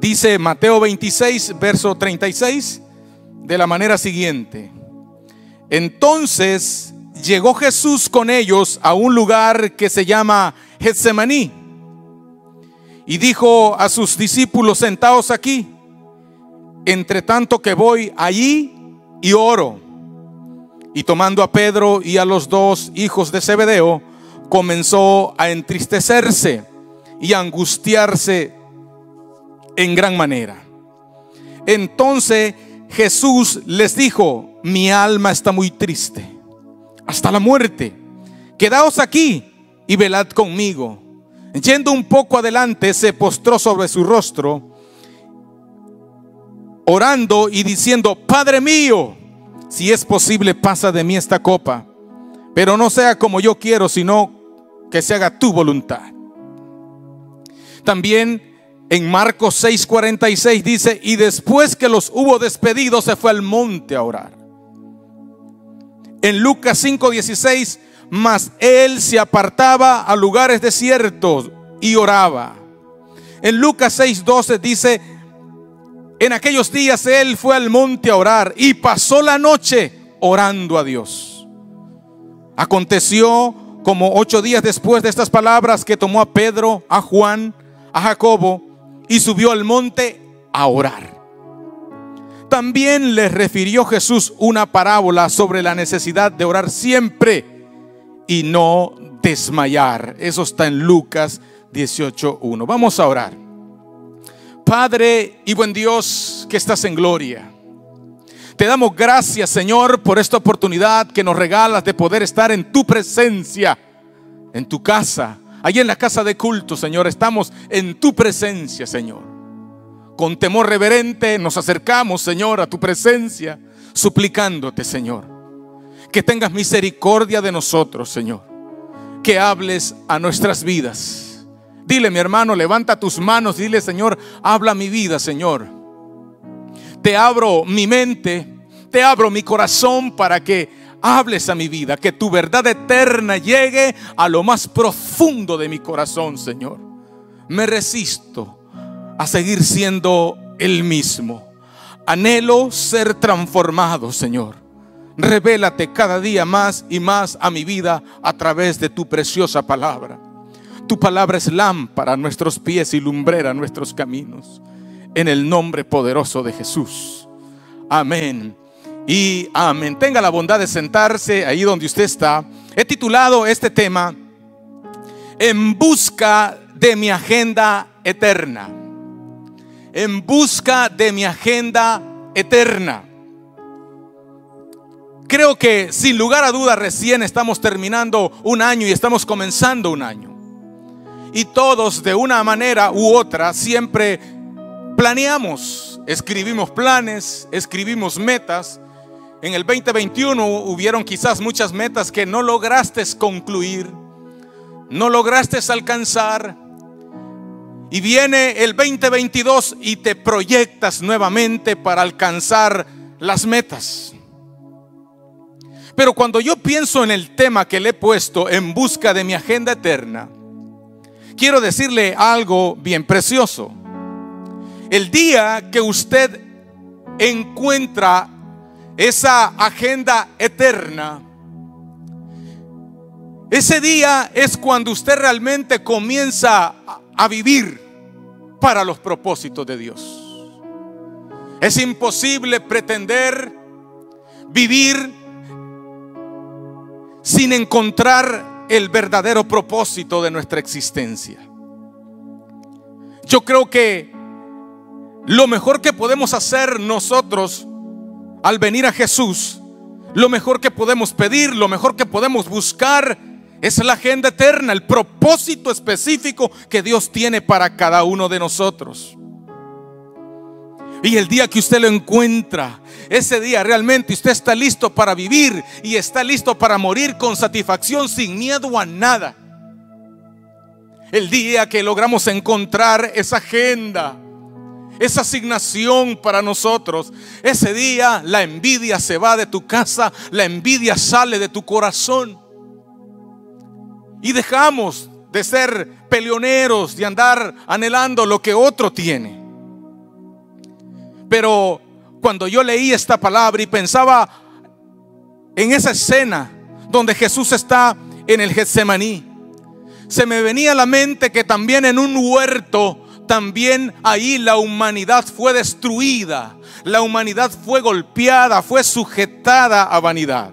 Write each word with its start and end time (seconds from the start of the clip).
Dice 0.00 0.38
Mateo 0.38 0.80
26, 0.80 1.58
verso 1.60 1.94
36, 1.94 2.80
de 3.44 3.58
la 3.58 3.66
manera 3.66 3.98
siguiente. 3.98 4.70
Entonces 5.70 6.92
llegó 7.22 7.54
Jesús 7.54 8.08
con 8.08 8.30
ellos 8.30 8.78
a 8.82 8.94
un 8.94 9.14
lugar 9.14 9.76
que 9.76 9.88
se 9.88 10.04
llama 10.04 10.54
Getsemaní 10.80 11.52
y 13.06 13.18
dijo 13.18 13.74
a 13.78 13.88
sus 13.88 14.16
discípulos, 14.16 14.78
sentados 14.78 15.30
aquí, 15.30 15.68
entre 16.84 17.22
tanto 17.22 17.60
que 17.60 17.74
voy 17.74 18.12
allí 18.16 18.74
y 19.20 19.32
oro. 19.32 19.80
Y 20.94 21.04
tomando 21.04 21.42
a 21.42 21.50
Pedro 21.50 22.00
y 22.02 22.18
a 22.18 22.24
los 22.24 22.48
dos 22.48 22.92
hijos 22.94 23.32
de 23.32 23.40
Zebedeo, 23.40 24.02
comenzó 24.48 25.34
a 25.38 25.50
entristecerse 25.50 26.64
y 27.20 27.32
a 27.32 27.40
angustiarse 27.40 28.54
en 29.76 29.94
gran 29.94 30.16
manera. 30.16 30.62
Entonces 31.66 32.54
Jesús 32.90 33.60
les 33.66 33.96
dijo, 33.96 34.60
mi 34.62 34.90
alma 34.90 35.30
está 35.30 35.52
muy 35.52 35.70
triste, 35.70 36.24
hasta 37.06 37.30
la 37.30 37.38
muerte. 37.38 37.92
Quedaos 38.58 38.98
aquí 38.98 39.44
y 39.86 39.96
velad 39.96 40.28
conmigo. 40.28 40.98
Yendo 41.54 41.92
un 41.92 42.04
poco 42.04 42.38
adelante, 42.38 42.94
se 42.94 43.12
postró 43.12 43.58
sobre 43.58 43.88
su 43.88 44.04
rostro, 44.04 44.70
orando 46.86 47.48
y 47.50 47.62
diciendo, 47.62 48.14
Padre 48.14 48.60
mío, 48.60 49.16
si 49.68 49.90
es 49.92 50.04
posible, 50.04 50.54
pasa 50.54 50.92
de 50.92 51.04
mí 51.04 51.16
esta 51.16 51.42
copa, 51.42 51.86
pero 52.54 52.76
no 52.76 52.90
sea 52.90 53.18
como 53.18 53.40
yo 53.40 53.58
quiero, 53.58 53.88
sino 53.88 54.32
que 54.90 55.02
se 55.02 55.14
haga 55.14 55.38
tu 55.38 55.52
voluntad. 55.52 56.12
También 57.84 58.51
en 58.92 59.10
Marcos 59.10 59.64
6:46 59.64 60.62
dice, 60.62 61.00
y 61.02 61.16
después 61.16 61.76
que 61.76 61.88
los 61.88 62.12
hubo 62.14 62.38
despedido, 62.38 63.00
se 63.00 63.16
fue 63.16 63.30
al 63.30 63.40
monte 63.40 63.96
a 63.96 64.02
orar. 64.02 64.32
En 66.20 66.40
Lucas 66.40 66.84
5:16, 66.84 67.78
mas 68.10 68.52
él 68.58 69.00
se 69.00 69.18
apartaba 69.18 70.02
a 70.02 70.14
lugares 70.14 70.60
desiertos 70.60 71.50
y 71.80 71.94
oraba. 71.94 72.54
En 73.40 73.56
Lucas 73.56 73.98
6:12 73.98 74.60
dice, 74.60 75.00
en 76.18 76.34
aquellos 76.34 76.70
días 76.70 77.06
él 77.06 77.38
fue 77.38 77.56
al 77.56 77.70
monte 77.70 78.10
a 78.10 78.16
orar 78.16 78.52
y 78.58 78.74
pasó 78.74 79.22
la 79.22 79.38
noche 79.38 79.98
orando 80.20 80.76
a 80.76 80.84
Dios. 80.84 81.48
Aconteció 82.58 83.54
como 83.84 84.16
ocho 84.16 84.42
días 84.42 84.62
después 84.62 85.02
de 85.02 85.08
estas 85.08 85.30
palabras 85.30 85.82
que 85.82 85.96
tomó 85.96 86.20
a 86.20 86.30
Pedro, 86.34 86.84
a 86.90 87.00
Juan, 87.00 87.54
a 87.94 88.02
Jacobo 88.02 88.71
y 89.08 89.20
subió 89.20 89.52
al 89.52 89.64
monte 89.64 90.20
a 90.52 90.66
orar. 90.66 91.22
También 92.48 93.14
les 93.14 93.32
refirió 93.32 93.84
Jesús 93.84 94.34
una 94.38 94.66
parábola 94.66 95.28
sobre 95.30 95.62
la 95.62 95.74
necesidad 95.74 96.30
de 96.30 96.44
orar 96.44 96.68
siempre 96.68 97.66
y 98.26 98.42
no 98.42 98.94
desmayar. 99.22 100.16
Eso 100.18 100.42
está 100.42 100.66
en 100.66 100.80
Lucas 100.80 101.40
18.1. 101.72 102.66
Vamos 102.66 103.00
a 103.00 103.06
orar. 103.06 103.32
Padre 104.66 105.40
y 105.44 105.54
buen 105.54 105.72
Dios 105.72 106.46
que 106.50 106.56
estás 106.56 106.84
en 106.84 106.94
gloria. 106.94 107.50
Te 108.56 108.66
damos 108.66 108.94
gracias, 108.94 109.50
Señor, 109.50 110.02
por 110.02 110.18
esta 110.18 110.36
oportunidad 110.36 111.10
que 111.10 111.24
nos 111.24 111.36
regalas 111.36 111.84
de 111.84 111.94
poder 111.94 112.22
estar 112.22 112.52
en 112.52 112.70
tu 112.70 112.84
presencia, 112.84 113.78
en 114.52 114.66
tu 114.66 114.82
casa, 114.82 115.38
allí 115.62 115.80
en 115.80 115.86
la 115.86 115.96
casa 115.96 116.24
de 116.24 116.36
culto, 116.36 116.76
Señor. 116.76 117.06
Estamos 117.06 117.52
en 117.68 117.98
tu 117.98 118.14
presencia, 118.14 118.86
Señor. 118.86 119.22
Con 120.16 120.36
temor 120.38 120.68
reverente 120.68 121.38
nos 121.38 121.56
acercamos, 121.56 122.20
Señor, 122.20 122.60
a 122.60 122.66
tu 122.66 122.78
presencia, 122.78 123.58
suplicándote, 123.92 124.84
Señor, 124.84 125.24
que 126.12 126.22
tengas 126.22 126.52
misericordia 126.52 127.40
de 127.40 127.52
nosotros, 127.52 128.10
Señor. 128.10 128.42
Que 129.22 129.38
hables 129.38 129.94
a 130.08 130.18
nuestras 130.18 130.64
vidas. 130.64 131.46
Dile, 131.86 132.10
mi 132.10 132.18
hermano, 132.18 132.54
levanta 132.54 132.98
tus 132.98 133.18
manos 133.18 133.56
dile, 133.56 133.80
Señor, 133.80 134.18
habla 134.42 134.74
mi 134.74 134.88
vida, 134.88 135.18
Señor. 135.18 135.66
Te 137.02 137.16
abro 137.16 137.64
mi 137.64 137.86
mente, 137.86 138.46
te 138.90 139.02
abro 139.02 139.30
mi 139.30 139.42
corazón 139.42 140.14
para 140.14 140.42
que 140.42 140.68
hables 141.02 141.48
a 141.48 141.54
mi 141.54 141.68
vida, 141.68 141.96
que 141.96 142.12
tu 142.12 142.30
verdad 142.30 142.66
eterna 142.66 143.36
llegue 143.36 143.94
a 144.16 144.28
lo 144.28 144.42
más 144.42 144.68
profundo 144.68 145.58
de 145.58 145.68
mi 145.68 145.80
corazón, 145.80 146.38
Señor. 146.38 146.78
Me 147.48 147.66
resisto 147.66 148.58
a 149.18 149.26
seguir 149.26 149.62
siendo 149.62 150.38
el 150.58 150.84
mismo. 150.84 151.48
Anhelo 152.06 152.70
ser 152.70 153.14
transformado, 153.14 154.12
Señor. 154.12 154.56
Revélate 155.16 155.92
cada 155.92 156.20
día 156.20 156.44
más 156.44 156.86
y 156.88 157.00
más 157.00 157.36
a 157.40 157.50
mi 157.50 157.64
vida 157.64 158.02
a 158.22 158.32
través 158.32 158.80
de 158.80 158.88
tu 158.88 159.08
preciosa 159.08 159.62
palabra. 159.62 160.18
Tu 160.86 160.98
palabra 160.98 161.38
es 161.38 161.52
lámpara 161.52 162.14
a 162.14 162.16
nuestros 162.16 162.58
pies 162.58 162.94
y 162.94 163.00
lumbrera 163.00 163.50
a 163.50 163.54
nuestros 163.54 163.92
caminos. 163.92 164.62
En 165.14 165.28
el 165.28 165.48
nombre 165.48 165.84
poderoso 165.84 166.42
de 166.42 166.52
Jesús. 166.52 167.28
Amén 167.90 168.61
y 169.06 169.48
amén. 169.52 169.98
Tenga 169.98 170.20
la 170.20 170.30
bondad 170.30 170.58
de 170.58 170.66
sentarse 170.66 171.44
ahí 171.44 171.62
donde 171.62 171.86
usted 171.86 172.04
está. 172.04 172.44
He 172.76 172.84
titulado 172.84 173.46
este 173.46 173.70
tema 173.70 174.14
En 175.38 175.76
busca 175.78 176.58
de 176.74 176.94
mi 176.96 177.10
agenda 177.10 177.88
eterna. 178.04 178.68
En 179.92 180.24
busca 180.24 180.88
de 180.88 181.12
mi 181.12 181.24
agenda 181.24 182.00
eterna. 182.34 183.04
Creo 185.26 185.56
que 185.56 185.92
sin 185.92 186.18
lugar 186.18 186.44
a 186.44 186.52
duda 186.52 186.76
recién 186.76 187.22
estamos 187.22 187.60
terminando 187.60 188.32
un 188.44 188.62
año 188.62 188.86
y 188.86 188.92
estamos 188.92 189.24
comenzando 189.26 189.90
un 189.90 190.02
año. 190.02 190.30
Y 191.32 191.46
todos 191.46 192.02
de 192.02 192.14
una 192.14 192.44
manera 192.44 192.92
u 192.92 193.14
otra 193.14 193.54
siempre 193.54 194.20
planeamos, 194.96 196.00
escribimos 196.06 196.70
planes, 196.70 197.48
escribimos 197.50 198.18
metas 198.18 198.78
en 199.42 199.54
el 199.54 199.66
2021 199.66 200.46
hubieron 200.46 201.02
quizás 201.02 201.40
muchas 201.40 201.72
metas 201.72 202.12
que 202.12 202.24
no 202.24 202.42
lograste 202.42 203.02
concluir, 203.18 203.90
no 204.88 205.10
lograste 205.10 205.58
alcanzar. 205.68 206.56
Y 207.90 208.00
viene 208.00 208.62
el 208.62 208.76
2022 208.76 209.76
y 209.80 209.96
te 209.96 210.14
proyectas 210.14 211.02
nuevamente 211.02 211.74
para 211.74 212.02
alcanzar 212.02 212.86
las 213.18 213.44
metas. 213.44 214.14
Pero 215.96 216.14
cuando 216.14 216.40
yo 216.40 216.56
pienso 216.56 217.02
en 217.02 217.10
el 217.10 217.34
tema 217.34 217.66
que 217.66 217.80
le 217.80 217.90
he 217.90 217.94
puesto 217.94 218.48
en 218.48 218.72
busca 218.72 219.12
de 219.12 219.24
mi 219.24 219.34
agenda 219.34 219.72
eterna, 219.72 220.28
quiero 221.36 221.60
decirle 221.60 222.14
algo 222.16 222.76
bien 222.76 223.04
precioso. 223.04 223.72
El 224.88 225.10
día 225.10 225.68
que 225.70 225.80
usted 225.80 226.40
encuentra 227.18 228.31
esa 228.96 229.48
agenda 229.56 230.28
eterna, 230.38 231.20
ese 233.50 233.80
día 233.80 234.30
es 234.34 234.56
cuando 234.56 234.90
usted 234.90 235.16
realmente 235.16 235.82
comienza 235.82 236.74
a 237.16 237.28
vivir 237.28 237.80
para 238.60 238.84
los 238.84 238.98
propósitos 238.98 239.66
de 239.66 239.76
Dios. 239.76 240.18
Es 241.60 241.76
imposible 241.76 242.60
pretender 242.60 243.52
vivir 244.48 244.96
sin 247.22 247.52
encontrar 247.52 248.66
el 248.68 248.88
verdadero 248.88 249.44
propósito 249.44 250.22
de 250.22 250.30
nuestra 250.30 250.58
existencia. 250.58 251.38
Yo 253.26 253.42
creo 253.42 253.68
que 253.68 254.12
lo 255.26 255.46
mejor 255.46 255.80
que 255.80 255.92
podemos 255.92 256.34
hacer 256.34 256.80
nosotros 256.80 257.66
al 258.42 258.58
venir 258.58 258.86
a 258.86 258.92
Jesús, 258.92 259.60
lo 260.14 260.28
mejor 260.28 260.60
que 260.60 260.70
podemos 260.70 261.12
pedir, 261.12 261.54
lo 261.54 261.68
mejor 261.68 261.96
que 261.96 262.06
podemos 262.06 262.48
buscar 262.48 263.18
es 263.60 263.78
la 263.82 263.94
agenda 263.94 264.30
eterna, 264.30 264.72
el 264.72 264.82
propósito 264.82 265.70
específico 265.70 266.50
que 266.68 266.82
Dios 266.82 267.10
tiene 267.10 267.40
para 267.40 267.76
cada 267.76 268.02
uno 268.04 268.28
de 268.28 268.38
nosotros. 268.38 269.16
Y 271.02 271.16
el 271.16 271.28
día 271.28 271.48
que 271.48 271.58
usted 271.58 271.80
lo 271.80 271.88
encuentra, 271.88 272.80
ese 273.08 273.40
día 273.40 273.62
realmente 273.62 274.12
usted 274.12 274.30
está 274.30 274.54
listo 274.54 274.94
para 274.94 275.14
vivir 275.14 275.62
y 275.82 275.96
está 275.96 276.22
listo 276.22 276.56
para 276.56 276.78
morir 276.78 277.16
con 277.16 277.36
satisfacción, 277.36 278.08
sin 278.08 278.38
miedo 278.38 278.78
a 278.78 278.86
nada. 278.86 279.34
El 281.10 281.28
día 281.28 281.68
que 281.68 281.82
logramos 281.82 282.26
encontrar 282.26 283.12
esa 283.14 283.38
agenda, 283.38 284.16
esa 284.98 285.22
asignación 285.22 286.18
para 286.22 286.42
nosotros. 286.42 287.12
Ese 287.42 287.72
día 287.72 288.22
la 288.24 288.42
envidia 288.42 289.00
se 289.00 289.18
va 289.18 289.36
de 289.36 289.46
tu 289.46 289.66
casa, 289.66 290.12
la 290.30 290.44
envidia 290.44 290.96
sale 290.96 291.38
de 291.38 291.48
tu 291.48 291.64
corazón. 291.64 292.38
Y 294.22 294.32
dejamos 294.32 295.10
de 295.32 295.42
ser 295.42 295.88
peleoneros, 296.08 296.94
de 296.94 297.06
andar 297.06 297.54
anhelando 297.66 298.26
lo 298.26 298.40
que 298.40 298.54
otro 298.54 298.92
tiene. 298.92 299.42
Pero 301.28 301.80
cuando 302.20 302.46
yo 302.46 302.62
leí 302.62 302.92
esta 302.92 303.18
palabra 303.18 303.62
y 303.62 303.66
pensaba 303.66 304.28
en 305.56 305.72
esa 305.72 305.90
escena 305.90 306.50
donde 306.90 307.14
Jesús 307.14 307.52
está 307.52 307.96
en 308.26 308.40
el 308.40 308.52
Getsemaní, 308.52 309.26
se 310.08 310.26
me 310.26 310.42
venía 310.42 310.72
a 310.72 310.74
la 310.74 310.84
mente 310.84 311.32
que 311.32 311.42
también 311.42 311.86
en 311.86 311.98
un 311.98 312.14
huerto, 312.14 313.01
también 313.26 313.94
ahí 314.02 314.38
la 314.38 314.56
humanidad 314.56 315.24
fue 315.24 315.52
destruida, 315.52 316.56
la 316.84 317.02
humanidad 317.02 317.50
fue 317.50 317.80
golpeada, 317.80 318.62
fue 318.62 318.84
sujetada 318.84 319.84
a 319.84 320.00
vanidad. 320.00 320.52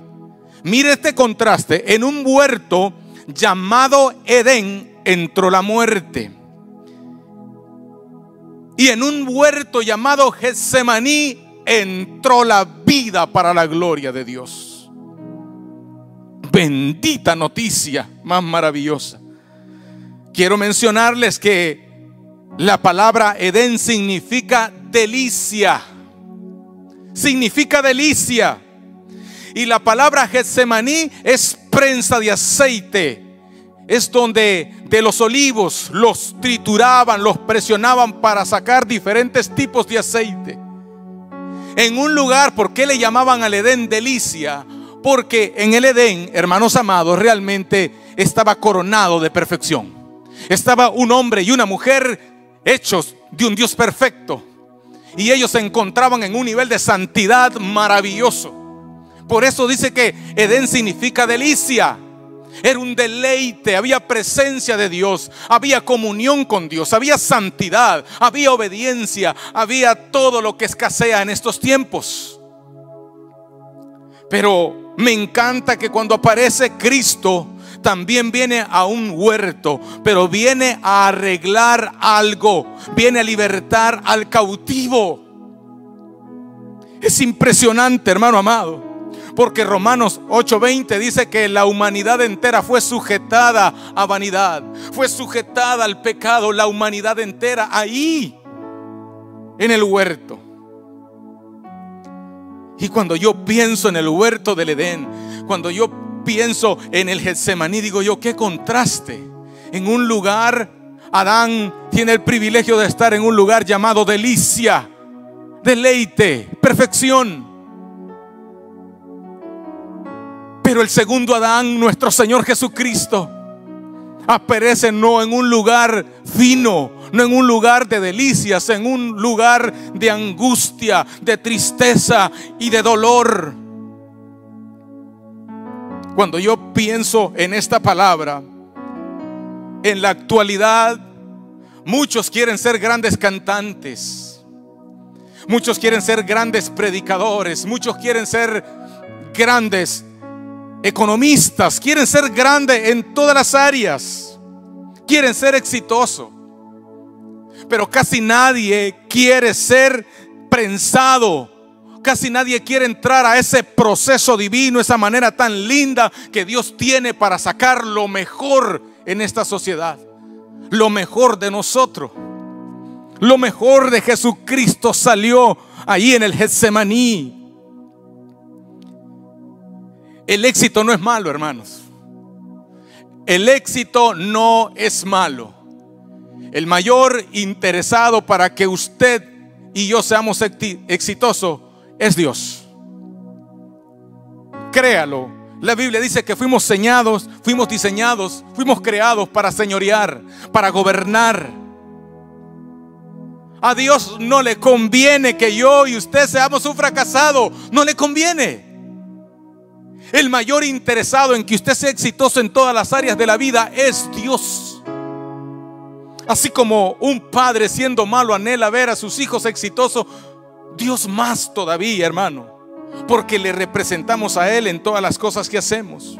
Mire 0.63 0.91
este 0.91 1.15
contraste, 1.15 1.95
en 1.95 2.03
un 2.03 2.23
huerto 2.25 2.93
llamado 3.27 4.13
Edén 4.25 4.97
entró 5.05 5.49
la 5.49 5.61
muerte. 5.61 6.31
Y 8.77 8.87
en 8.87 9.03
un 9.03 9.27
huerto 9.27 9.81
llamado 9.81 10.31
Getsemaní 10.31 11.37
entró 11.65 12.43
la 12.43 12.63
vida 12.63 13.27
para 13.27 13.53
la 13.53 13.67
gloria 13.67 14.11
de 14.11 14.23
Dios. 14.23 14.89
Bendita 16.51 17.35
noticia, 17.35 18.09
más 18.23 18.41
maravillosa. 18.41 19.19
Quiero 20.33 20.57
mencionarles 20.57 21.37
que 21.37 21.88
la 22.59 22.81
palabra 22.81 23.35
Edén 23.39 23.79
significa 23.79 24.71
delicia. 24.91 25.81
Significa 27.13 27.81
delicia. 27.81 28.59
Y 29.55 29.65
la 29.65 29.79
palabra 29.79 30.27
Getsemaní 30.27 31.09
es 31.23 31.57
prensa 31.71 32.19
de 32.19 32.31
aceite 32.31 33.29
es 33.89 34.11
donde 34.11 34.71
de 34.85 35.01
los 35.01 35.19
olivos 35.19 35.89
los 35.91 36.35
trituraban, 36.39 37.23
los 37.23 37.39
presionaban 37.39 38.21
para 38.21 38.45
sacar 38.45 38.85
diferentes 38.85 39.49
tipos 39.55 39.87
de 39.87 39.97
aceite. 39.97 40.59
En 41.75 41.97
un 41.97 42.13
lugar, 42.13 42.53
¿por 42.53 42.71
qué 42.71 42.85
le 42.85 42.99
llamaban 42.99 43.41
al 43.41 43.55
Edén 43.55 43.89
delicia? 43.89 44.63
Porque 45.01 45.55
en 45.57 45.73
el 45.73 45.85
Edén, 45.85 46.29
hermanos 46.33 46.75
amados, 46.75 47.17
realmente 47.17 47.91
estaba 48.15 48.53
coronado 48.53 49.19
de 49.19 49.31
perfección. 49.31 49.91
Estaba 50.49 50.89
un 50.89 51.11
hombre 51.11 51.41
y 51.41 51.49
una 51.49 51.65
mujer 51.65 52.28
hechos 52.65 53.15
de 53.31 53.45
un 53.45 53.55
Dios 53.55 53.75
perfecto. 53.75 54.43
Y 55.17 55.31
ellos 55.31 55.51
se 55.51 55.59
encontraban 55.59 56.23
en 56.23 56.35
un 56.35 56.45
nivel 56.45 56.69
de 56.69 56.79
santidad 56.79 57.53
maravilloso. 57.53 58.53
Por 59.27 59.43
eso 59.43 59.67
dice 59.67 59.93
que 59.93 60.15
Edén 60.35 60.67
significa 60.67 61.27
delicia. 61.27 61.97
Era 62.63 62.79
un 62.79 62.95
deleite, 62.95 63.75
había 63.75 64.07
presencia 64.07 64.75
de 64.75 64.89
Dios, 64.89 65.31
había 65.47 65.81
comunión 65.81 66.45
con 66.45 66.67
Dios, 66.67 66.93
había 66.93 67.17
santidad, 67.17 68.03
había 68.19 68.51
obediencia, 68.51 69.35
había 69.53 70.11
todo 70.11 70.41
lo 70.41 70.57
que 70.57 70.65
escasea 70.65 71.21
en 71.21 71.29
estos 71.29 71.59
tiempos. 71.59 72.39
Pero 74.29 74.93
me 74.97 75.11
encanta 75.11 75.77
que 75.77 75.89
cuando 75.89 76.15
aparece 76.15 76.71
Cristo, 76.71 77.47
también 77.81 78.31
viene 78.31 78.65
a 78.69 78.85
un 78.85 79.11
huerto, 79.15 79.79
pero 80.03 80.27
viene 80.27 80.79
a 80.81 81.07
arreglar 81.07 81.93
algo, 81.99 82.75
viene 82.95 83.19
a 83.19 83.23
libertar 83.23 84.01
al 84.05 84.29
cautivo. 84.29 85.25
Es 87.01 87.21
impresionante, 87.21 88.11
hermano 88.11 88.37
amado. 88.37 88.89
Porque 89.35 89.63
Romanos 89.63 90.19
8:20 90.27 90.99
dice 90.99 91.29
que 91.29 91.47
la 91.47 91.65
humanidad 91.65 92.21
entera 92.21 92.61
fue 92.61 92.81
sujetada 92.81 93.73
a 93.95 94.05
vanidad, 94.05 94.63
fue 94.91 95.07
sujetada 95.07 95.85
al 95.85 96.01
pecado, 96.01 96.51
la 96.51 96.67
humanidad 96.67 97.19
entera 97.19 97.69
ahí, 97.71 98.37
en 99.57 99.71
el 99.71 99.83
huerto. 99.83 100.39
Y 102.79 102.87
cuando 102.89 103.15
yo 103.15 103.45
pienso 103.45 103.89
en 103.89 103.97
el 103.97 104.07
huerto 104.07 104.55
del 104.55 104.69
Edén, 104.69 105.07
cuando 105.47 105.69
yo 105.69 105.89
pienso 106.25 106.77
en 106.91 107.09
el 107.09 107.21
Getsemaní, 107.21 107.81
digo 107.81 108.01
yo, 108.01 108.19
qué 108.19 108.35
contraste. 108.35 109.19
En 109.71 109.87
un 109.87 110.07
lugar, 110.07 110.71
Adán 111.11 111.73
tiene 111.91 112.13
el 112.13 112.21
privilegio 112.21 112.77
de 112.77 112.87
estar 112.87 113.13
en 113.13 113.21
un 113.21 113.35
lugar 113.35 113.65
llamado 113.65 114.05
delicia, 114.05 114.89
deleite, 115.63 116.49
perfección. 116.61 117.47
Pero 120.63 120.81
el 120.81 120.89
segundo 120.89 121.33
Adán, 121.33 121.79
nuestro 121.79 122.11
Señor 122.11 122.45
Jesucristo, 122.45 123.29
aparece 124.27 124.91
no 124.91 125.21
en 125.21 125.33
un 125.33 125.49
lugar 125.49 126.05
fino, 126.37 126.91
no 127.11 127.23
en 127.23 127.33
un 127.33 127.47
lugar 127.47 127.87
de 127.87 127.99
delicias, 127.99 128.69
en 128.69 128.85
un 128.85 129.19
lugar 129.19 129.73
de 129.93 130.11
angustia, 130.11 131.05
de 131.21 131.37
tristeza 131.37 132.31
y 132.59 132.69
de 132.69 132.83
dolor. 132.83 133.68
Cuando 136.19 136.37
yo 136.37 136.73
pienso 136.73 137.31
en 137.37 137.53
esta 137.53 137.79
palabra, 137.79 138.43
en 139.83 140.01
la 140.01 140.09
actualidad, 140.09 140.99
muchos 141.85 142.29
quieren 142.29 142.57
ser 142.57 142.77
grandes 142.77 143.17
cantantes, 143.17 144.45
muchos 145.47 145.79
quieren 145.79 146.01
ser 146.01 146.23
grandes 146.23 146.69
predicadores, 146.71 147.65
muchos 147.65 147.95
quieren 147.95 148.27
ser 148.27 148.65
grandes 149.33 150.03
economistas, 150.83 151.79
quieren 151.79 152.05
ser 152.05 152.29
grandes 152.31 152.89
en 152.89 153.13
todas 153.13 153.33
las 153.33 153.55
áreas, 153.55 154.37
quieren 155.07 155.33
ser 155.33 155.55
exitosos. 155.55 156.27
Pero 157.69 157.89
casi 157.89 158.19
nadie 158.19 158.93
quiere 159.07 159.53
ser 159.53 160.05
prensado. 160.51 161.58
Casi 162.09 162.31
nadie 162.31 162.63
quiere 162.63 162.85
entrar 162.85 163.23
a 163.23 163.37
ese 163.37 163.63
proceso 163.63 164.35
divino, 164.35 164.79
esa 164.79 164.97
manera 164.97 165.31
tan 165.31 165.67
linda 165.67 166.11
que 166.31 166.43
Dios 166.43 166.75
tiene 166.75 167.13
para 167.13 167.37
sacar 167.37 167.85
lo 167.85 168.07
mejor 168.07 168.81
en 169.05 169.21
esta 169.21 169.45
sociedad. 169.45 169.99
Lo 170.71 170.89
mejor 170.89 171.37
de 171.37 171.51
nosotros. 171.51 172.09
Lo 173.19 173.37
mejor 173.37 173.91
de 173.91 174.01
Jesucristo 174.01 174.91
salió 174.91 175.55
ahí 175.85 176.15
en 176.15 176.23
el 176.23 176.33
Getsemaní. 176.33 177.53
El 180.25 180.45
éxito 180.45 180.83
no 180.83 180.91
es 180.91 180.99
malo, 180.99 181.29
hermanos. 181.29 181.81
El 183.27 183.47
éxito 183.47 184.15
no 184.15 184.71
es 184.73 185.05
malo. 185.05 185.53
El 186.53 186.65
mayor 186.65 187.23
interesado 187.33 188.25
para 188.25 188.55
que 188.55 188.65
usted 188.65 189.29
y 189.75 189.85
yo 189.85 190.01
seamos 190.01 190.41
exitosos 190.41 191.68
es 191.99 192.15
Dios. 192.15 192.65
Créalo. 194.71 195.37
La 195.61 195.75
Biblia 195.75 195.99
dice 195.99 196.23
que 196.23 196.37
fuimos 196.37 196.63
señados, 196.63 197.29
fuimos 197.43 197.67
diseñados, 197.67 198.45
fuimos 198.55 198.79
creados 198.79 199.27
para 199.27 199.51
señorear, 199.51 200.21
para 200.53 200.69
gobernar. 200.69 201.49
A 203.61 203.75
Dios 203.75 204.15
no 204.21 204.41
le 204.41 204.55
conviene 204.55 205.35
que 205.35 205.53
yo 205.53 205.85
y 205.85 205.97
usted 205.97 206.27
seamos 206.27 206.65
un 206.65 206.77
fracasado. 206.77 207.51
No 207.73 207.83
le 207.83 207.93
conviene. 207.93 208.69
El 210.13 210.29
mayor 210.29 210.63
interesado 210.63 211.35
en 211.35 211.43
que 211.43 211.55
usted 211.55 211.73
sea 211.73 211.89
exitoso 211.89 212.39
en 212.39 212.49
todas 212.49 212.73
las 212.73 212.93
áreas 212.93 213.17
de 213.17 213.27
la 213.27 213.35
vida 213.35 213.69
es 213.75 214.09
Dios. 214.15 214.81
Así 216.25 216.49
como 216.49 216.95
un 216.99 217.19
padre 217.19 217.67
siendo 217.67 218.05
malo 218.05 218.33
anhela 218.33 218.69
ver 218.69 218.89
a 218.89 218.95
sus 218.95 219.19
hijos 219.19 219.45
exitosos, 219.45 220.05
Dios 220.79 221.07
más 221.07 221.53
todavía, 221.53 222.07
hermano, 222.07 222.47
porque 223.07 223.37
le 223.37 223.51
representamos 223.51 224.37
a 224.37 224.51
Él 224.55 224.65
en 224.65 224.81
todas 224.81 225.01
las 225.01 225.19
cosas 225.19 225.47
que 225.49 225.59
hacemos. 225.59 226.17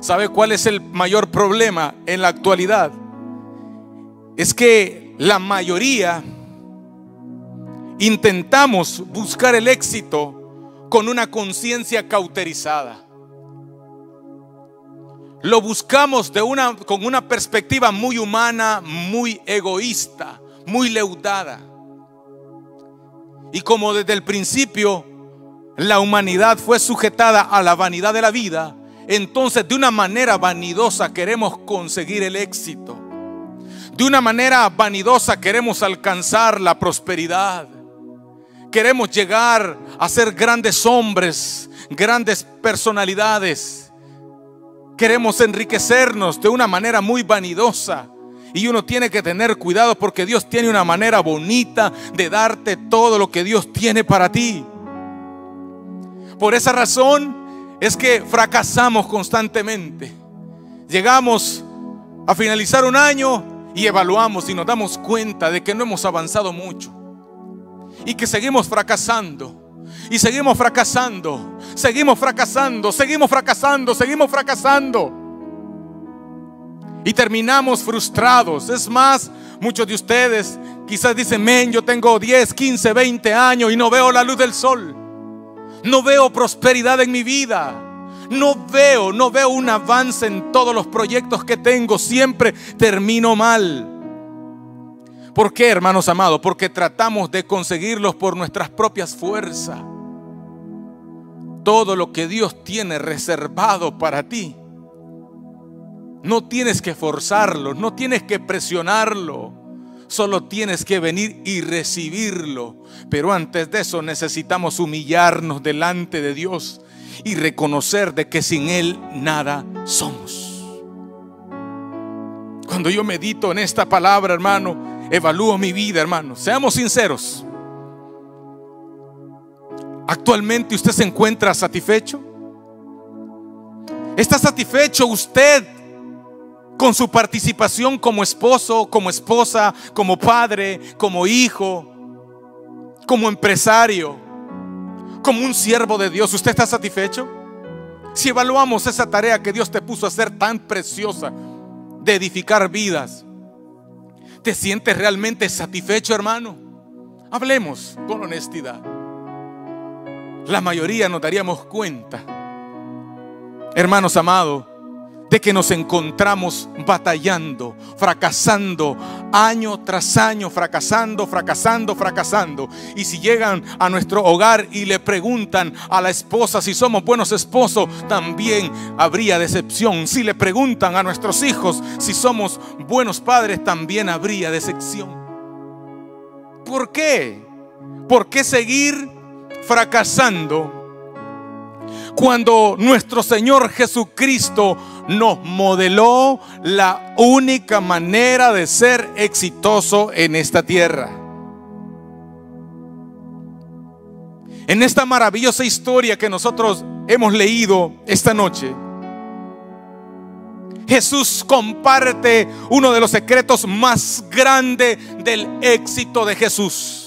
¿Sabe 0.00 0.28
cuál 0.28 0.52
es 0.52 0.64
el 0.66 0.80
mayor 0.80 1.30
problema 1.30 1.94
en 2.06 2.22
la 2.22 2.28
actualidad? 2.28 2.92
Es 4.36 4.54
que 4.54 5.14
la 5.18 5.38
mayoría 5.38 6.22
intentamos 7.98 9.02
buscar 9.08 9.54
el 9.56 9.66
éxito 9.66 10.86
con 10.88 11.08
una 11.08 11.30
conciencia 11.30 12.08
cauterizada. 12.08 13.04
Lo 15.42 15.60
buscamos 15.60 16.32
de 16.32 16.42
una, 16.42 16.74
con 16.76 17.04
una 17.04 17.26
perspectiva 17.26 17.92
muy 17.92 18.18
humana, 18.18 18.80
muy 18.84 19.40
egoísta, 19.46 20.40
muy 20.66 20.88
leudada. 20.88 21.60
Y 23.52 23.60
como 23.62 23.94
desde 23.94 24.12
el 24.12 24.22
principio 24.22 25.04
la 25.76 26.00
humanidad 26.00 26.58
fue 26.58 26.78
sujetada 26.78 27.40
a 27.40 27.62
la 27.62 27.74
vanidad 27.74 28.12
de 28.12 28.22
la 28.22 28.30
vida, 28.30 28.76
entonces 29.06 29.66
de 29.66 29.74
una 29.74 29.90
manera 29.90 30.36
vanidosa 30.36 31.12
queremos 31.12 31.56
conseguir 31.58 32.22
el 32.22 32.36
éxito. 32.36 32.98
De 33.96 34.04
una 34.04 34.20
manera 34.20 34.68
vanidosa 34.68 35.40
queremos 35.40 35.82
alcanzar 35.82 36.60
la 36.60 36.78
prosperidad. 36.78 37.68
Queremos 38.70 39.10
llegar 39.10 39.78
a 39.98 40.08
ser 40.08 40.32
grandes 40.32 40.84
hombres, 40.84 41.70
grandes 41.90 42.44
personalidades. 42.44 43.90
Queremos 44.96 45.40
enriquecernos 45.40 46.40
de 46.40 46.48
una 46.48 46.66
manera 46.66 47.00
muy 47.00 47.22
vanidosa. 47.22 48.10
Y 48.54 48.66
uno 48.66 48.84
tiene 48.84 49.10
que 49.10 49.22
tener 49.22 49.56
cuidado 49.56 49.94
porque 49.94 50.26
Dios 50.26 50.48
tiene 50.48 50.70
una 50.70 50.84
manera 50.84 51.20
bonita 51.20 51.92
de 52.14 52.30
darte 52.30 52.76
todo 52.76 53.18
lo 53.18 53.30
que 53.30 53.44
Dios 53.44 53.72
tiene 53.72 54.04
para 54.04 54.30
ti. 54.30 54.64
Por 56.38 56.54
esa 56.54 56.72
razón 56.72 57.76
es 57.80 57.96
que 57.96 58.22
fracasamos 58.22 59.06
constantemente. 59.06 60.12
Llegamos 60.88 61.64
a 62.26 62.34
finalizar 62.34 62.84
un 62.84 62.96
año 62.96 63.70
y 63.74 63.86
evaluamos 63.86 64.48
y 64.48 64.54
nos 64.54 64.66
damos 64.66 64.98
cuenta 64.98 65.50
de 65.50 65.62
que 65.62 65.74
no 65.74 65.84
hemos 65.84 66.04
avanzado 66.04 66.52
mucho. 66.52 66.92
Y 68.04 68.14
que 68.14 68.26
seguimos 68.26 68.68
fracasando. 68.68 69.82
Y 70.10 70.18
seguimos 70.18 70.56
fracasando. 70.56 71.58
Seguimos 71.74 72.18
fracasando. 72.18 72.92
Seguimos 72.92 73.28
fracasando. 73.28 73.94
Seguimos 73.94 74.30
fracasando. 74.30 75.17
Y 77.04 77.12
terminamos 77.12 77.82
frustrados. 77.82 78.68
Es 78.68 78.88
más, 78.88 79.30
muchos 79.60 79.86
de 79.86 79.94
ustedes 79.94 80.58
quizás 80.86 81.14
dicen, 81.14 81.42
men, 81.42 81.72
yo 81.72 81.82
tengo 81.82 82.18
10, 82.18 82.54
15, 82.54 82.92
20 82.92 83.34
años 83.34 83.72
y 83.72 83.76
no 83.76 83.90
veo 83.90 84.10
la 84.10 84.24
luz 84.24 84.38
del 84.38 84.52
sol. 84.52 84.94
No 85.84 86.02
veo 86.02 86.30
prosperidad 86.30 87.00
en 87.00 87.12
mi 87.12 87.22
vida. 87.22 87.84
No 88.30 88.66
veo, 88.70 89.12
no 89.12 89.30
veo 89.30 89.48
un 89.48 89.68
avance 89.68 90.26
en 90.26 90.52
todos 90.52 90.74
los 90.74 90.86
proyectos 90.86 91.44
que 91.44 91.56
tengo. 91.56 91.98
Siempre 91.98 92.52
termino 92.76 93.36
mal. 93.36 93.94
¿Por 95.34 95.54
qué, 95.54 95.68
hermanos 95.68 96.08
amados? 96.08 96.40
Porque 96.40 96.68
tratamos 96.68 97.30
de 97.30 97.46
conseguirlos 97.46 98.16
por 98.16 98.36
nuestras 98.36 98.68
propias 98.68 99.14
fuerzas. 99.14 99.78
Todo 101.64 101.94
lo 101.94 102.12
que 102.12 102.26
Dios 102.26 102.64
tiene 102.64 102.98
reservado 102.98 103.98
para 103.98 104.28
ti 104.28 104.56
no 106.22 106.48
tienes 106.48 106.82
que 106.82 106.94
forzarlo, 106.94 107.74
no 107.74 107.94
tienes 107.94 108.22
que 108.22 108.40
presionarlo. 108.40 109.52
Solo 110.08 110.44
tienes 110.44 110.86
que 110.86 111.00
venir 111.00 111.42
y 111.44 111.60
recibirlo. 111.60 112.82
Pero 113.10 113.30
antes 113.30 113.70
de 113.70 113.80
eso 113.80 114.00
necesitamos 114.00 114.80
humillarnos 114.80 115.62
delante 115.62 116.22
de 116.22 116.32
Dios 116.32 116.80
y 117.24 117.34
reconocer 117.34 118.14
de 118.14 118.28
que 118.28 118.40
sin 118.40 118.70
Él 118.70 118.98
nada 119.14 119.66
somos. 119.84 120.64
Cuando 122.66 122.88
yo 122.88 123.04
medito 123.04 123.52
en 123.52 123.58
esta 123.58 123.86
palabra, 123.86 124.32
hermano, 124.32 125.08
evalúo 125.10 125.58
mi 125.58 125.74
vida, 125.74 126.00
hermano. 126.00 126.34
Seamos 126.36 126.74
sinceros. 126.74 127.44
¿Actualmente 130.06 130.74
usted 130.74 130.92
se 130.92 131.04
encuentra 131.04 131.52
satisfecho? 131.52 132.22
¿Está 134.16 134.38
satisfecho 134.38 135.06
usted 135.06 135.77
con 136.78 136.94
su 136.94 137.10
participación 137.10 137.98
como 137.98 138.22
esposo, 138.22 138.88
como 138.88 139.10
esposa, 139.10 139.74
como 139.92 140.16
padre, 140.16 140.80
como 140.96 141.26
hijo, 141.26 141.92
como 143.06 143.28
empresario, 143.28 144.16
como 145.22 145.44
un 145.44 145.52
siervo 145.52 145.98
de 145.98 146.08
Dios. 146.08 146.32
¿Usted 146.32 146.52
está 146.52 146.66
satisfecho? 146.66 147.28
Si 148.14 148.28
evaluamos 148.28 148.86
esa 148.86 149.10
tarea 149.10 149.42
que 149.42 149.52
Dios 149.52 149.70
te 149.70 149.82
puso 149.82 150.06
a 150.06 150.08
hacer 150.08 150.30
tan 150.38 150.60
preciosa 150.60 151.32
de 152.00 152.14
edificar 152.14 152.68
vidas, 152.70 153.24
¿te 154.42 154.54
sientes 154.54 154.96
realmente 154.96 155.48
satisfecho, 155.48 156.14
hermano? 156.14 156.56
Hablemos 157.30 157.98
con 158.06 158.22
honestidad. 158.22 158.80
La 160.46 160.60
mayoría 160.60 161.08
nos 161.08 161.20
daríamos 161.20 161.66
cuenta, 161.66 162.24
hermanos 163.74 164.16
amados, 164.16 164.67
de 165.30 165.40
que 165.40 165.52
nos 165.52 165.70
encontramos 165.70 166.68
batallando, 166.86 167.76
fracasando, 167.96 168.96
año 169.32 169.80
tras 169.80 170.16
año, 170.16 170.48
fracasando, 170.50 171.26
fracasando, 171.26 171.94
fracasando. 171.94 172.68
Y 172.96 173.04
si 173.04 173.20
llegan 173.20 173.62
a 173.78 173.90
nuestro 173.90 174.24
hogar 174.24 174.66
y 174.70 174.84
le 174.86 174.98
preguntan 174.98 175.74
a 175.90 176.00
la 176.00 176.10
esposa 176.10 176.62
si 176.62 176.74
somos 176.74 177.04
buenos 177.04 177.32
esposos, 177.32 177.88
también 178.08 178.70
habría 178.96 179.38
decepción. 179.38 180.06
Si 180.06 180.22
le 180.22 180.34
preguntan 180.34 180.96
a 180.96 181.02
nuestros 181.02 181.42
hijos 181.42 181.82
si 181.98 182.14
somos 182.14 182.60
buenos 182.86 183.20
padres, 183.20 183.62
también 183.62 184.08
habría 184.08 184.50
decepción. 184.50 185.16
¿Por 186.64 186.92
qué? 186.92 187.46
¿Por 188.08 188.28
qué 188.28 188.44
seguir 188.44 189.10
fracasando 189.66 190.77
cuando 192.18 192.74
nuestro 192.76 193.22
Señor 193.22 193.70
Jesucristo 193.70 194.76
nos 195.06 195.38
modeló 195.44 196.40
la 196.64 197.14
única 197.16 197.80
manera 197.80 198.52
de 198.52 198.66
ser 198.66 199.08
exitoso 199.14 200.10
en 200.12 200.34
esta 200.34 200.64
tierra. 200.64 201.10
En 204.66 204.82
esta 204.82 205.06
maravillosa 205.06 205.64
historia 205.64 206.18
que 206.18 206.28
nosotros 206.28 206.84
hemos 207.06 207.32
leído 207.32 207.92
esta 208.04 208.34
noche, 208.34 208.74
Jesús 210.88 211.44
comparte 211.46 212.48
uno 212.68 212.90
de 212.90 212.98
los 212.98 213.12
secretos 213.12 213.64
más 213.64 214.24
grandes 214.28 214.98
del 215.22 215.48
éxito 215.62 216.24
de 216.24 216.34
Jesús. 216.34 217.04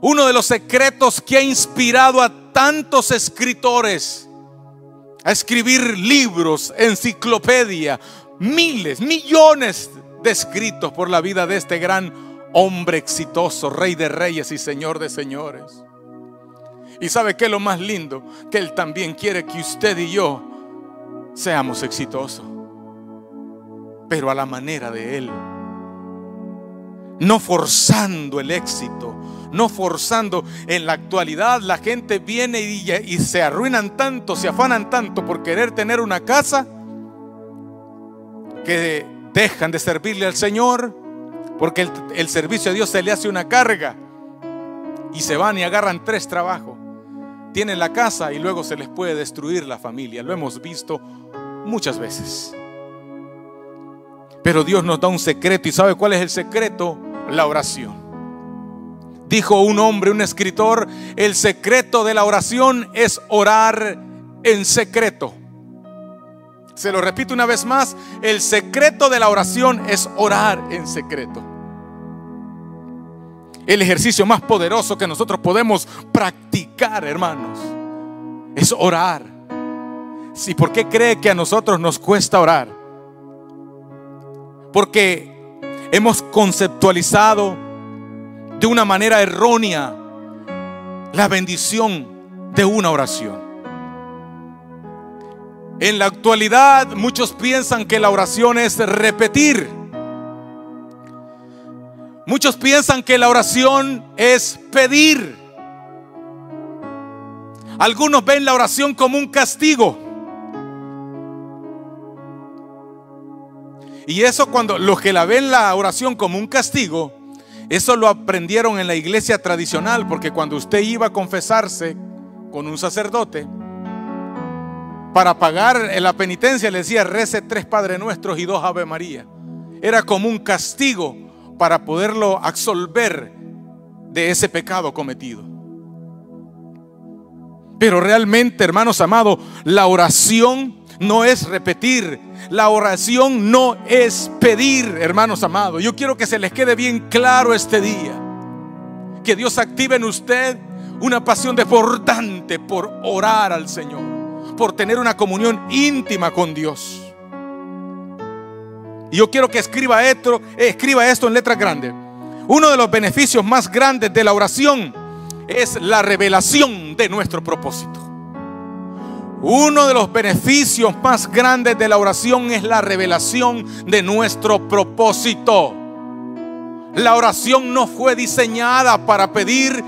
Uno 0.00 0.26
de 0.26 0.32
los 0.32 0.46
secretos 0.46 1.20
que 1.20 1.36
ha 1.36 1.42
inspirado 1.42 2.22
a 2.22 2.39
tantos 2.60 3.10
escritores 3.10 4.28
a 5.24 5.32
escribir 5.32 5.96
libros, 5.96 6.74
enciclopedia, 6.76 7.98
miles, 8.38 9.00
millones 9.00 9.90
de 10.22 10.30
escritos 10.30 10.92
por 10.92 11.08
la 11.08 11.22
vida 11.22 11.46
de 11.46 11.56
este 11.56 11.78
gran 11.78 12.12
hombre 12.52 12.98
exitoso, 12.98 13.70
rey 13.70 13.94
de 13.94 14.10
reyes 14.10 14.52
y 14.52 14.58
señor 14.58 14.98
de 14.98 15.08
señores. 15.08 15.82
Y 17.00 17.08
sabe 17.08 17.34
que 17.34 17.48
lo 17.48 17.60
más 17.60 17.80
lindo, 17.80 18.22
que 18.50 18.58
Él 18.58 18.74
también 18.74 19.14
quiere 19.14 19.46
que 19.46 19.58
usted 19.58 19.96
y 19.96 20.10
yo 20.10 20.42
seamos 21.32 21.82
exitosos, 21.82 22.44
pero 24.06 24.30
a 24.30 24.34
la 24.34 24.44
manera 24.44 24.90
de 24.90 25.16
Él, 25.16 25.30
no 27.20 27.40
forzando 27.40 28.38
el 28.38 28.50
éxito, 28.50 29.16
no 29.52 29.68
forzando. 29.68 30.44
En 30.66 30.86
la 30.86 30.94
actualidad 30.94 31.60
la 31.60 31.78
gente 31.78 32.18
viene 32.18 32.60
y, 32.60 33.18
se 33.18 33.42
arruinan 33.42 33.96
tanto, 33.96 34.36
se 34.36 34.48
afanan 34.48 34.90
tanto 34.90 35.24
por 35.24 35.42
querer 35.42 35.72
tener 35.72 36.00
una 36.00 36.20
casa 36.20 36.66
que 38.64 39.06
dejan 39.32 39.70
de 39.70 39.78
servirle 39.78 40.26
al 40.26 40.34
Señor 40.34 40.96
porque 41.58 41.82
el, 41.82 41.90
el 42.14 42.28
servicio 42.28 42.70
a 42.70 42.74
Dios 42.74 42.88
se 42.88 43.02
le 43.02 43.12
hace 43.12 43.28
una 43.28 43.48
carga 43.48 43.96
y 45.12 45.20
se 45.20 45.36
van 45.36 45.58
y 45.58 45.62
agarran 45.62 46.04
tres 46.04 46.28
trabajos. 46.28 46.78
Tienen 47.52 47.78
la 47.78 47.92
casa 47.92 48.32
y 48.32 48.38
luego 48.38 48.62
se 48.62 48.76
les 48.76 48.88
puede 48.88 49.14
destruir 49.14 49.66
la 49.66 49.78
familia. 49.78 50.22
Lo 50.22 50.32
hemos 50.32 50.62
visto 50.62 51.00
muchas 51.64 51.98
veces. 51.98 52.54
Pero 54.42 54.64
Dios 54.64 54.84
nos 54.84 55.00
da 55.00 55.08
un 55.08 55.18
secreto 55.18 55.68
y 55.68 55.72
¿sabe 55.72 55.94
cuál 55.94 56.14
es 56.14 56.20
el 56.20 56.30
secreto? 56.30 56.98
La 57.30 57.46
oración. 57.46 57.99
Dijo 59.30 59.62
un 59.62 59.78
hombre, 59.78 60.10
un 60.10 60.20
escritor, 60.22 60.88
el 61.14 61.36
secreto 61.36 62.02
de 62.02 62.14
la 62.14 62.24
oración 62.24 62.90
es 62.94 63.20
orar 63.28 63.96
en 64.42 64.64
secreto. 64.64 65.32
Se 66.74 66.90
lo 66.90 67.00
repito 67.00 67.32
una 67.32 67.46
vez 67.46 67.64
más, 67.64 67.96
el 68.22 68.40
secreto 68.40 69.08
de 69.08 69.20
la 69.20 69.28
oración 69.28 69.88
es 69.88 70.10
orar 70.16 70.60
en 70.72 70.84
secreto. 70.84 71.40
El 73.68 73.82
ejercicio 73.82 74.26
más 74.26 74.40
poderoso 74.40 74.98
que 74.98 75.06
nosotros 75.06 75.38
podemos 75.38 75.86
practicar, 76.10 77.04
hermanos, 77.04 77.56
es 78.56 78.74
orar. 78.76 79.22
¿Y 80.44 80.54
por 80.54 80.72
qué 80.72 80.88
cree 80.88 81.20
que 81.20 81.30
a 81.30 81.36
nosotros 81.36 81.78
nos 81.78 82.00
cuesta 82.00 82.40
orar? 82.40 82.66
Porque 84.72 85.32
hemos 85.92 86.20
conceptualizado 86.20 87.69
de 88.60 88.66
una 88.66 88.84
manera 88.84 89.22
errónea 89.22 89.94
la 91.14 91.28
bendición 91.28 92.52
de 92.54 92.64
una 92.64 92.90
oración. 92.90 93.40
En 95.80 95.98
la 95.98 96.06
actualidad 96.06 96.88
muchos 96.88 97.32
piensan 97.32 97.86
que 97.86 97.98
la 97.98 98.10
oración 98.10 98.58
es 98.58 98.76
repetir. 98.76 99.66
Muchos 102.26 102.56
piensan 102.56 103.02
que 103.02 103.16
la 103.16 103.30
oración 103.30 104.04
es 104.18 104.60
pedir. 104.70 105.38
Algunos 107.78 108.22
ven 108.22 108.44
la 108.44 108.52
oración 108.52 108.94
como 108.94 109.16
un 109.16 109.28
castigo. 109.28 109.98
Y 114.06 114.20
eso 114.20 114.50
cuando 114.50 114.78
los 114.78 115.00
que 115.00 115.14
la 115.14 115.24
ven 115.24 115.50
la 115.50 115.74
oración 115.74 116.14
como 116.14 116.36
un 116.36 116.46
castigo, 116.46 117.19
eso 117.70 117.94
lo 117.94 118.08
aprendieron 118.08 118.80
en 118.80 118.88
la 118.88 118.96
iglesia 118.96 119.38
tradicional, 119.38 120.06
porque 120.08 120.32
cuando 120.32 120.56
usted 120.56 120.80
iba 120.80 121.06
a 121.06 121.12
confesarse 121.12 121.96
con 122.50 122.66
un 122.66 122.76
sacerdote, 122.76 123.46
para 125.14 125.38
pagar 125.38 125.88
la 126.00 126.12
penitencia 126.12 126.70
le 126.70 126.78
decía, 126.78 127.04
rece 127.04 127.42
tres 127.42 127.64
Padre 127.66 127.96
Nuestros 127.96 128.38
y 128.40 128.44
dos 128.44 128.62
Ave 128.64 128.84
María. 128.84 129.24
Era 129.80 130.02
como 130.02 130.28
un 130.28 130.38
castigo 130.38 131.16
para 131.58 131.84
poderlo 131.84 132.40
absolver 132.42 133.32
de 134.10 134.30
ese 134.30 134.48
pecado 134.48 134.92
cometido. 134.92 135.44
Pero 137.78 138.00
realmente, 138.00 138.64
hermanos 138.64 139.00
amados, 139.00 139.38
la 139.64 139.86
oración 139.86 140.84
no 140.98 141.24
es 141.24 141.48
repetir. 141.48 142.20
La 142.48 142.70
oración 142.70 143.50
no 143.50 143.76
es 143.86 144.30
pedir, 144.40 144.96
hermanos 145.00 145.42
amados. 145.42 145.82
Yo 145.82 145.94
quiero 145.94 146.16
que 146.16 146.26
se 146.26 146.38
les 146.38 146.52
quede 146.52 146.74
bien 146.74 147.08
claro 147.10 147.54
este 147.54 147.80
día. 147.80 148.18
Que 149.22 149.36
Dios 149.36 149.58
active 149.58 149.96
en 149.96 150.04
usted 150.04 150.56
una 151.00 151.22
pasión 151.22 151.54
desbordante 151.54 152.58
por 152.58 152.90
orar 153.04 153.52
al 153.52 153.68
Señor, 153.68 154.00
por 154.56 154.72
tener 154.72 154.98
una 154.98 155.16
comunión 155.16 155.60
íntima 155.70 156.30
con 156.30 156.54
Dios. 156.54 157.02
Y 159.10 159.16
yo 159.16 159.30
quiero 159.30 159.48
que 159.48 159.58
escriba 159.58 160.04
esto, 160.04 160.40
escriba 160.56 161.08
esto 161.08 161.26
en 161.26 161.34
letras 161.34 161.58
grandes. 161.58 161.92
Uno 162.48 162.70
de 162.70 162.76
los 162.76 162.90
beneficios 162.90 163.44
más 163.44 163.70
grandes 163.70 164.12
de 164.12 164.24
la 164.24 164.32
oración 164.32 164.94
es 165.46 165.80
la 165.80 166.02
revelación 166.02 166.96
de 166.96 167.08
nuestro 167.08 167.42
propósito. 167.42 168.09
Uno 169.42 169.86
de 169.86 169.94
los 169.94 170.12
beneficios 170.12 170.94
más 171.02 171.30
grandes 171.30 171.78
de 171.78 171.88
la 171.88 171.96
oración 171.96 172.50
es 172.50 172.62
la 172.62 172.82
revelación 172.82 173.64
de 173.86 174.02
nuestro 174.02 174.68
propósito. 174.68 175.74
La 176.94 177.14
oración 177.14 177.72
no 177.72 177.86
fue 177.86 178.14
diseñada 178.16 179.06
para 179.06 179.32
pedir 179.32 179.82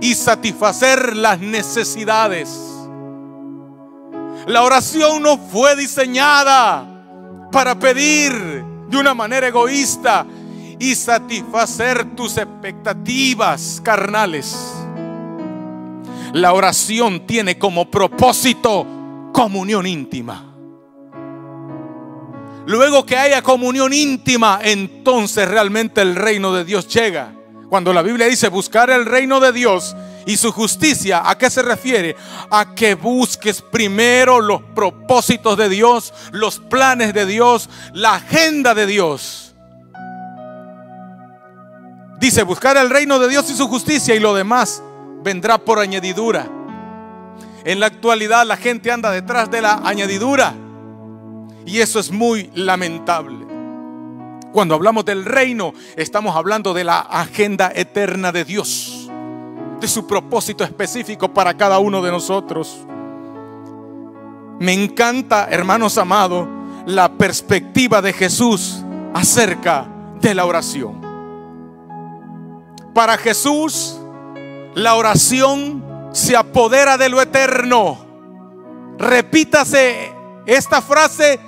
y 0.00 0.14
satisfacer 0.14 1.16
las 1.16 1.38
necesidades. 1.38 2.48
La 4.46 4.62
oración 4.62 5.22
no 5.22 5.38
fue 5.38 5.76
diseñada 5.76 6.86
para 7.52 7.78
pedir 7.78 8.64
de 8.88 8.96
una 8.96 9.14
manera 9.14 9.46
egoísta 9.46 10.26
y 10.78 10.94
satisfacer 10.94 12.16
tus 12.16 12.36
expectativas 12.36 13.80
carnales. 13.84 14.77
La 16.32 16.52
oración 16.52 17.26
tiene 17.26 17.58
como 17.58 17.90
propósito 17.90 18.86
comunión 19.32 19.86
íntima. 19.86 20.44
Luego 22.66 23.06
que 23.06 23.16
haya 23.16 23.40
comunión 23.40 23.94
íntima, 23.94 24.60
entonces 24.62 25.48
realmente 25.48 26.02
el 26.02 26.16
reino 26.16 26.52
de 26.52 26.64
Dios 26.64 26.86
llega. 26.88 27.32
Cuando 27.70 27.92
la 27.94 28.02
Biblia 28.02 28.26
dice 28.26 28.48
buscar 28.48 28.90
el 28.90 29.06
reino 29.06 29.40
de 29.40 29.52
Dios 29.52 29.96
y 30.26 30.36
su 30.36 30.52
justicia, 30.52 31.22
¿a 31.24 31.38
qué 31.38 31.48
se 31.48 31.62
refiere? 31.62 32.14
A 32.50 32.74
que 32.74 32.94
busques 32.94 33.62
primero 33.62 34.40
los 34.40 34.60
propósitos 34.74 35.56
de 35.56 35.70
Dios, 35.70 36.12
los 36.32 36.58
planes 36.58 37.14
de 37.14 37.24
Dios, 37.24 37.70
la 37.94 38.16
agenda 38.16 38.74
de 38.74 38.86
Dios. 38.86 39.54
Dice 42.20 42.42
buscar 42.42 42.76
el 42.76 42.90
reino 42.90 43.18
de 43.18 43.28
Dios 43.28 43.48
y 43.48 43.56
su 43.56 43.66
justicia 43.68 44.14
y 44.14 44.20
lo 44.20 44.34
demás 44.34 44.82
vendrá 45.22 45.58
por 45.58 45.78
añadidura. 45.78 46.48
En 47.64 47.80
la 47.80 47.86
actualidad 47.86 48.46
la 48.46 48.56
gente 48.56 48.90
anda 48.90 49.10
detrás 49.10 49.50
de 49.50 49.60
la 49.60 49.80
añadidura 49.84 50.54
y 51.66 51.80
eso 51.80 52.00
es 52.00 52.10
muy 52.10 52.50
lamentable. 52.54 53.46
Cuando 54.52 54.74
hablamos 54.74 55.04
del 55.04 55.24
reino, 55.24 55.74
estamos 55.96 56.34
hablando 56.34 56.72
de 56.72 56.84
la 56.84 57.00
agenda 57.00 57.70
eterna 57.74 58.32
de 58.32 58.44
Dios, 58.44 59.10
de 59.78 59.86
su 59.86 60.06
propósito 60.06 60.64
específico 60.64 61.32
para 61.32 61.54
cada 61.54 61.78
uno 61.78 62.00
de 62.00 62.10
nosotros. 62.10 62.78
Me 64.58 64.72
encanta, 64.72 65.48
hermanos 65.50 65.98
amados, 65.98 66.48
la 66.86 67.12
perspectiva 67.12 68.00
de 68.00 68.14
Jesús 68.14 68.82
acerca 69.12 69.86
de 70.20 70.34
la 70.34 70.46
oración. 70.46 71.02
Para 72.94 73.18
Jesús, 73.18 73.97
la 74.78 74.94
oración 74.94 76.08
se 76.12 76.36
apodera 76.36 76.96
de 76.96 77.08
lo 77.08 77.20
eterno. 77.20 78.06
Repítase 78.96 80.12
esta 80.46 80.80
frase 80.80 81.40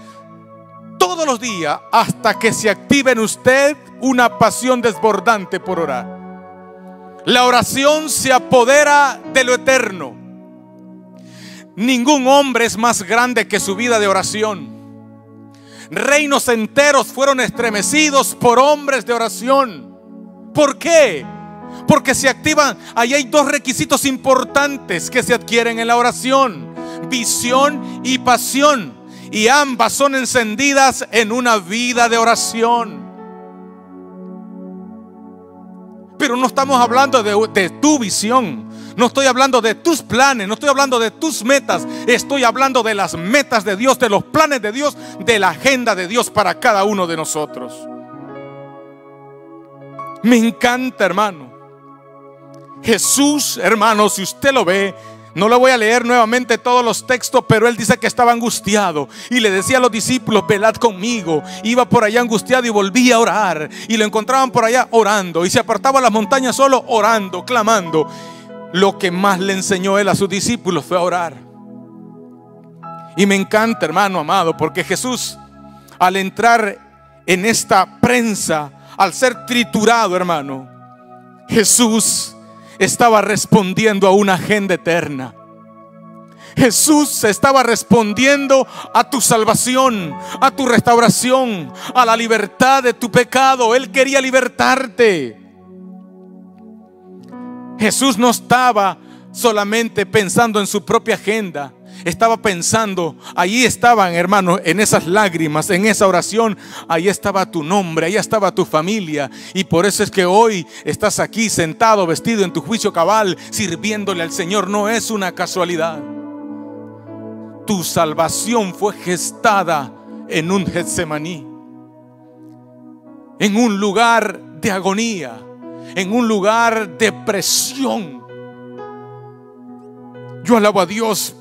todos 0.99 1.25
los 1.25 1.39
días 1.39 1.79
hasta 1.93 2.39
que 2.39 2.53
se 2.53 2.69
active 2.69 3.13
en 3.13 3.21
usted 3.21 3.77
una 4.01 4.37
pasión 4.37 4.83
desbordante 4.83 5.61
por 5.61 5.79
orar. 5.79 6.19
La 7.25 7.45
oración 7.45 8.11
se 8.11 8.33
apodera 8.33 9.21
de 9.33 9.45
lo 9.45 9.55
eterno. 9.55 10.13
Ningún 11.77 12.27
hombre 12.27 12.65
es 12.65 12.77
más 12.77 13.05
grande 13.05 13.47
que 13.47 13.61
su 13.61 13.77
vida 13.77 14.01
de 14.01 14.09
oración. 14.09 14.69
Reinos 15.89 16.49
enteros 16.49 17.07
fueron 17.07 17.39
estremecidos 17.39 18.35
por 18.35 18.59
hombres 18.59 19.07
de 19.07 19.13
oración. 19.13 19.97
¿Por 20.53 20.79
qué? 20.79 21.25
Porque 21.87 22.15
se 22.15 22.29
activan, 22.29 22.79
ahí 22.95 23.15
hay 23.15 23.25
dos 23.25 23.47
requisitos 23.47 24.05
importantes 24.05 25.11
que 25.11 25.23
se 25.23 25.35
adquieren 25.35 25.79
en 25.79 25.89
la 25.89 25.97
oración. 25.97 26.75
Visión 27.09 28.01
y 28.05 28.19
pasión 28.19 29.01
y 29.31 29.49
ambas 29.49 29.93
son 29.93 30.15
encendidas 30.15 31.07
en 31.13 31.31
una 31.33 31.59
vida 31.59 32.09
de 32.09 32.19
oración. 32.19 33.09
Pero 36.19 36.37
no 36.37 36.47
estamos 36.47 36.81
hablando 36.81 37.23
de, 37.23 37.71
tu 37.81 37.99
visión. 37.99 38.69
No 38.97 39.07
estoy 39.07 39.27
hablando 39.27 39.61
de 39.61 39.77
tus 39.77 40.03
planes, 40.03 40.49
no 40.49 40.55
estoy 40.55 40.69
hablando 40.69 40.99
de 40.99 41.13
tus 41.13 41.45
metas, 41.45 41.87
estoy 42.07 42.45
hablando 42.45 42.83
de 42.83 42.95
las 42.95 43.17
metas 43.17 43.65
de 43.65 43.77
Dios, 43.77 43.99
de 43.99 44.11
los 44.11 44.25
planes 44.25 44.61
de 44.61 44.73
Dios, 44.73 44.97
de 45.25 45.39
la 45.39 45.51
agenda 45.51 45.95
de 45.95 46.09
Dios 46.09 46.29
para 46.29 46.59
cada 46.59 46.85
uno 46.85 47.07
de 47.07 47.17
nosotros. 47.17 47.73
Me 50.23 50.37
encanta, 50.37 51.07
hermano. 51.07 51.50
Jesús, 52.83 53.59
hermano, 53.63 54.09
si 54.09 54.23
usted 54.23 54.53
lo 54.53 54.65
ve, 54.65 54.95
no 55.35 55.49
le 55.49 55.57
voy 55.57 55.71
a 55.71 55.77
leer 55.77 56.05
nuevamente 56.05 56.59
todos 56.59 56.85
los 56.85 57.07
textos, 57.07 57.45
pero 57.47 57.69
él 57.69 57.77
dice 57.77 57.99
que 57.99 58.07
estaba 58.07 58.33
angustiado 58.33 59.09
y 59.29 59.39
le 59.39 59.51
decía 59.51 59.79
a 59.79 59.81
los 59.81 59.93
discípulos, 59.93 60.47
velad 60.47 60.75
conmigo. 60.75 61.43
Iba 61.63 61.89
por 61.89 62.05
allá 62.05 62.21
angustiado 62.21 62.67
y 62.67 62.71
volvía 62.71 63.17
a 63.17 63.21
orar. 63.21 63.71
Y 63.89 63.97
lo 63.97 64.05
encontraban 64.05 64.51
por 64.51 64.65
allá 64.65 64.89
orando. 64.91 65.47
Y 65.47 65.51
se 65.51 65.61
apartaba 65.61 66.01
a 66.01 66.03
las 66.03 66.11
montañas 66.11 66.57
solo 66.57 66.85
orando, 66.89 67.45
clamando. 67.45 68.09
Lo 68.73 68.99
que 68.99 69.11
más 69.11 69.39
le 69.39 69.53
enseñó 69.53 69.99
él 69.99 70.09
a 70.09 70.15
sus 70.15 70.29
discípulos 70.29 70.85
fue 70.85 70.97
a 70.97 71.03
orar. 71.03 71.35
Y 73.17 73.27
me 73.27 73.37
encanta, 73.37 73.87
hermano 73.87 74.19
amado, 74.19 74.57
porque 74.57 74.83
Jesús, 74.83 75.39
al 75.99 76.17
entrar 76.17 77.23
en 77.27 77.45
esta 77.45 78.01
prensa, 78.01 78.73
al 78.97 79.13
ser 79.13 79.47
triturado, 79.47 80.17
hermano, 80.17 80.69
Jesús 81.49 82.37
estaba 82.81 83.21
respondiendo 83.21 84.09
a 84.09 84.13
una 84.13 84.35
agenda 84.35 84.75
eterna. 84.75 85.35
Jesús 86.57 87.23
estaba 87.25 87.63
respondiendo 87.63 88.67
a 88.93 89.09
tu 89.09 89.21
salvación, 89.21 90.15
a 90.41 90.51
tu 90.51 90.67
restauración, 90.67 91.73
a 91.95 92.05
la 92.05 92.17
libertad 92.17 92.83
de 92.83 92.95
tu 92.95 93.11
pecado. 93.11 93.75
Él 93.75 93.93
quería 93.93 94.21
libertarte. 94.21 95.39
Jesús 97.79 98.19
no 98.19 98.31
estaba 98.31 98.99
solamente 99.31 100.07
pensando 100.07 100.59
en 100.59 100.67
su 100.67 100.85
propia 100.85 101.15
agenda 101.15 101.73
estaba 102.05 102.37
pensando, 102.39 103.17
ahí 103.35 103.65
estaban 103.65 104.15
hermanos, 104.15 104.61
en 104.65 104.81
esas 104.81 105.07
lágrimas, 105.07 105.71
en 105.71 105.87
esa 105.87 106.07
oración, 106.07 106.57
ahí 106.89 107.09
estaba 107.09 107.51
tu 107.51 107.63
nombre, 107.63 108.07
ahí 108.07 108.17
estaba 108.17 108.55
tu 108.55 108.65
familia. 108.65 109.31
Y 109.55 109.65
por 109.65 109.87
eso 109.87 110.03
es 110.03 110.11
que 110.11 110.25
hoy 110.25 110.67
estás 110.85 111.19
aquí 111.19 111.49
sentado, 111.51 112.07
vestido 112.07 112.45
en 112.45 112.53
tu 112.53 112.61
juicio 112.61 112.93
cabal, 112.93 113.37
sirviéndole 113.51 114.23
al 114.23 114.33
Señor. 114.33 114.69
No 114.69 114.89
es 114.89 115.11
una 115.11 115.33
casualidad. 115.33 116.01
Tu 117.67 117.85
salvación 117.85 118.75
fue 118.75 118.95
gestada 118.95 119.93
en 120.29 120.51
un 120.51 120.67
Getsemaní, 120.67 121.47
en 123.39 123.57
un 123.57 123.79
lugar 123.79 124.41
de 124.61 124.71
agonía, 124.71 125.41
en 125.95 126.13
un 126.13 126.27
lugar 126.27 126.99
de 126.99 127.13
presión. 127.13 128.21
Yo 130.45 130.57
alabo 130.57 130.81
a 130.81 130.87
Dios 130.87 131.37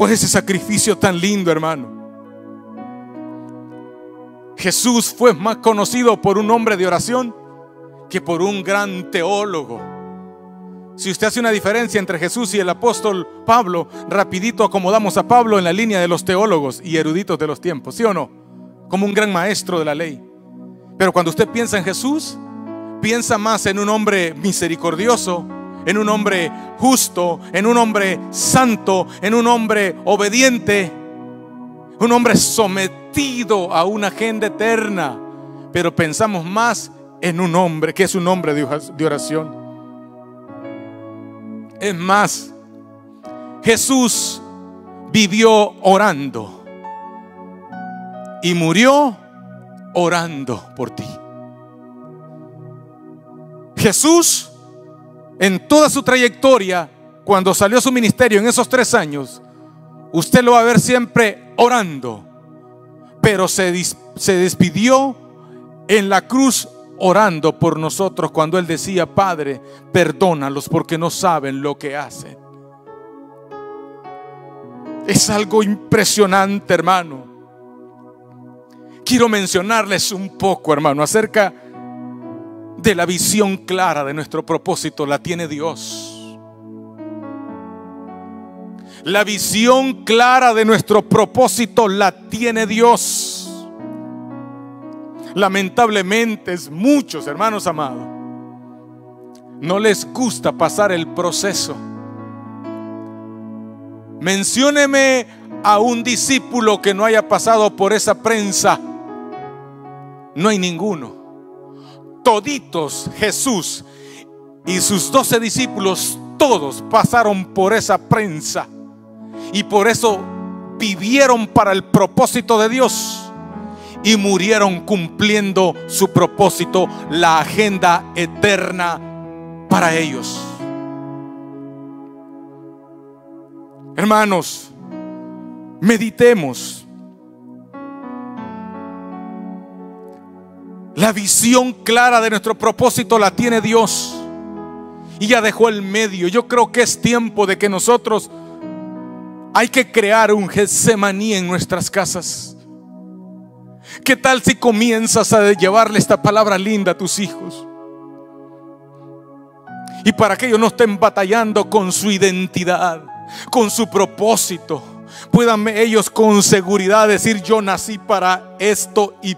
por 0.00 0.10
ese 0.10 0.28
sacrificio 0.28 0.96
tan 0.96 1.20
lindo, 1.20 1.52
hermano. 1.52 1.86
Jesús 4.56 5.14
fue 5.14 5.34
más 5.34 5.58
conocido 5.58 6.18
por 6.22 6.38
un 6.38 6.50
hombre 6.50 6.78
de 6.78 6.86
oración 6.86 7.36
que 8.08 8.22
por 8.22 8.40
un 8.40 8.62
gran 8.62 9.10
teólogo. 9.10 9.78
Si 10.96 11.10
usted 11.10 11.26
hace 11.26 11.38
una 11.38 11.50
diferencia 11.50 11.98
entre 11.98 12.18
Jesús 12.18 12.54
y 12.54 12.60
el 12.60 12.70
apóstol 12.70 13.28
Pablo, 13.44 13.88
rapidito 14.08 14.64
acomodamos 14.64 15.18
a 15.18 15.28
Pablo 15.28 15.58
en 15.58 15.64
la 15.64 15.72
línea 15.74 16.00
de 16.00 16.08
los 16.08 16.24
teólogos 16.24 16.80
y 16.82 16.96
eruditos 16.96 17.38
de 17.38 17.46
los 17.46 17.60
tiempos, 17.60 17.94
¿sí 17.94 18.02
o 18.04 18.14
no? 18.14 18.30
Como 18.88 19.04
un 19.04 19.12
gran 19.12 19.30
maestro 19.30 19.78
de 19.78 19.84
la 19.84 19.94
ley. 19.94 20.18
Pero 20.96 21.12
cuando 21.12 21.28
usted 21.28 21.46
piensa 21.46 21.76
en 21.76 21.84
Jesús, 21.84 22.38
piensa 23.02 23.36
más 23.36 23.66
en 23.66 23.78
un 23.78 23.90
hombre 23.90 24.32
misericordioso, 24.32 25.46
en 25.86 25.98
un 25.98 26.08
hombre 26.08 26.50
justo, 26.78 27.40
en 27.52 27.66
un 27.66 27.76
hombre 27.76 28.18
santo, 28.30 29.06
en 29.20 29.34
un 29.34 29.46
hombre 29.46 29.96
obediente, 30.04 30.90
un 31.98 32.12
hombre 32.12 32.36
sometido 32.36 33.72
a 33.72 33.84
una 33.84 34.08
agenda 34.08 34.46
eterna. 34.46 35.18
Pero 35.72 35.94
pensamos 35.94 36.44
más 36.44 36.90
en 37.20 37.40
un 37.40 37.54
hombre 37.54 37.94
que 37.94 38.04
es 38.04 38.14
un 38.14 38.26
hombre 38.26 38.54
de 38.54 39.04
oración. 39.04 39.54
Es 41.80 41.94
más, 41.94 42.52
Jesús 43.62 44.42
vivió 45.12 45.74
orando 45.82 46.64
y 48.42 48.54
murió 48.54 49.16
orando 49.94 50.62
por 50.76 50.90
ti. 50.90 51.06
Jesús, 53.76 54.49
en 55.40 55.66
toda 55.66 55.88
su 55.88 56.02
trayectoria, 56.02 56.88
cuando 57.24 57.54
salió 57.54 57.78
a 57.78 57.80
su 57.80 57.90
ministerio 57.90 58.38
en 58.38 58.46
esos 58.46 58.68
tres 58.68 58.92
años, 58.92 59.40
usted 60.12 60.44
lo 60.44 60.52
va 60.52 60.60
a 60.60 60.64
ver 60.64 60.78
siempre 60.78 61.52
orando, 61.56 62.22
pero 63.22 63.48
se, 63.48 63.72
se 64.16 64.34
despidió 64.34 65.16
en 65.88 66.10
la 66.10 66.28
cruz 66.28 66.68
orando 66.98 67.58
por 67.58 67.78
nosotros 67.78 68.30
cuando 68.30 68.58
Él 68.58 68.66
decía, 68.66 69.06
Padre, 69.06 69.62
perdónalos 69.90 70.68
porque 70.68 70.98
no 70.98 71.08
saben 71.08 71.62
lo 71.62 71.78
que 71.78 71.96
hacen. 71.96 72.36
Es 75.06 75.30
algo 75.30 75.62
impresionante, 75.62 76.74
hermano. 76.74 77.24
Quiero 79.06 79.26
mencionarles 79.26 80.12
un 80.12 80.36
poco, 80.36 80.74
hermano, 80.74 81.02
acerca 81.02 81.54
de 82.82 82.94
la 82.94 83.06
visión 83.06 83.58
clara 83.58 84.04
de 84.04 84.14
nuestro 84.14 84.44
propósito. 84.44 85.06
La 85.06 85.18
tiene 85.18 85.48
Dios. 85.48 86.10
La 89.04 89.24
visión 89.24 90.04
clara 90.04 90.52
de 90.52 90.64
nuestro 90.64 91.08
propósito 91.08 91.88
la 91.88 92.12
tiene 92.28 92.66
Dios. 92.66 93.50
Lamentablemente, 95.34 96.52
es 96.52 96.70
muchos 96.70 97.26
hermanos 97.26 97.66
amados, 97.66 98.06
no 99.60 99.78
les 99.78 100.10
gusta 100.12 100.52
pasar 100.52 100.92
el 100.92 101.06
proceso. 101.08 101.76
Mencióneme 104.20 105.26
a 105.62 105.78
un 105.78 106.02
discípulo 106.02 106.82
que 106.82 106.92
no 106.92 107.04
haya 107.04 107.26
pasado 107.26 107.74
por 107.74 107.92
esa 107.92 108.22
prensa. 108.22 108.78
No 110.34 110.48
hay 110.48 110.58
ninguno. 110.58 111.19
Toditos 112.22 113.10
Jesús 113.16 113.84
y 114.66 114.80
sus 114.80 115.10
doce 115.10 115.40
discípulos, 115.40 116.18
todos 116.38 116.82
pasaron 116.90 117.46
por 117.46 117.72
esa 117.72 117.98
prensa. 117.98 118.66
Y 119.52 119.64
por 119.64 119.88
eso 119.88 120.20
vivieron 120.78 121.46
para 121.46 121.72
el 121.72 121.84
propósito 121.84 122.58
de 122.58 122.68
Dios 122.68 123.30
y 124.02 124.16
murieron 124.16 124.80
cumpliendo 124.80 125.74
su 125.86 126.08
propósito, 126.08 126.88
la 127.10 127.40
agenda 127.40 128.04
eterna 128.14 128.98
para 129.68 129.94
ellos. 129.94 130.40
Hermanos, 133.96 134.70
meditemos. 135.80 136.79
La 140.96 141.12
visión 141.12 141.72
clara 141.72 142.20
de 142.20 142.30
nuestro 142.30 142.56
propósito 142.56 143.18
la 143.18 143.30
tiene 143.30 143.60
Dios. 143.60 144.16
Y 145.18 145.26
ya 145.28 145.40
dejó 145.40 145.68
el 145.68 145.82
medio. 145.82 146.28
Yo 146.28 146.48
creo 146.48 146.72
que 146.72 146.82
es 146.82 147.00
tiempo 147.00 147.46
de 147.46 147.58
que 147.58 147.68
nosotros 147.68 148.30
hay 149.54 149.68
que 149.68 149.90
crear 149.90 150.32
un 150.32 150.48
Getsemaní 150.48 151.34
en 151.34 151.46
nuestras 151.46 151.90
casas. 151.90 152.56
¿Qué 154.04 154.16
tal 154.16 154.42
si 154.42 154.54
comienzas 154.54 155.32
a 155.32 155.52
llevarle 155.52 155.98
esta 155.98 156.20
palabra 156.20 156.56
linda 156.56 156.92
a 156.92 156.98
tus 156.98 157.18
hijos? 157.18 157.66
Y 160.04 160.12
para 160.12 160.36
que 160.36 160.46
ellos 160.46 160.58
no 160.58 160.68
estén 160.68 160.98
batallando 160.98 161.68
con 161.68 161.92
su 161.92 162.10
identidad, 162.10 163.02
con 163.50 163.70
su 163.70 163.88
propósito, 163.90 164.82
puedan 165.30 165.68
ellos 165.68 166.08
con 166.08 166.42
seguridad 166.42 167.08
decir, 167.08 167.42
yo 167.42 167.60
nací 167.60 167.98
para 167.98 168.56
esto 168.58 169.14
y. 169.22 169.36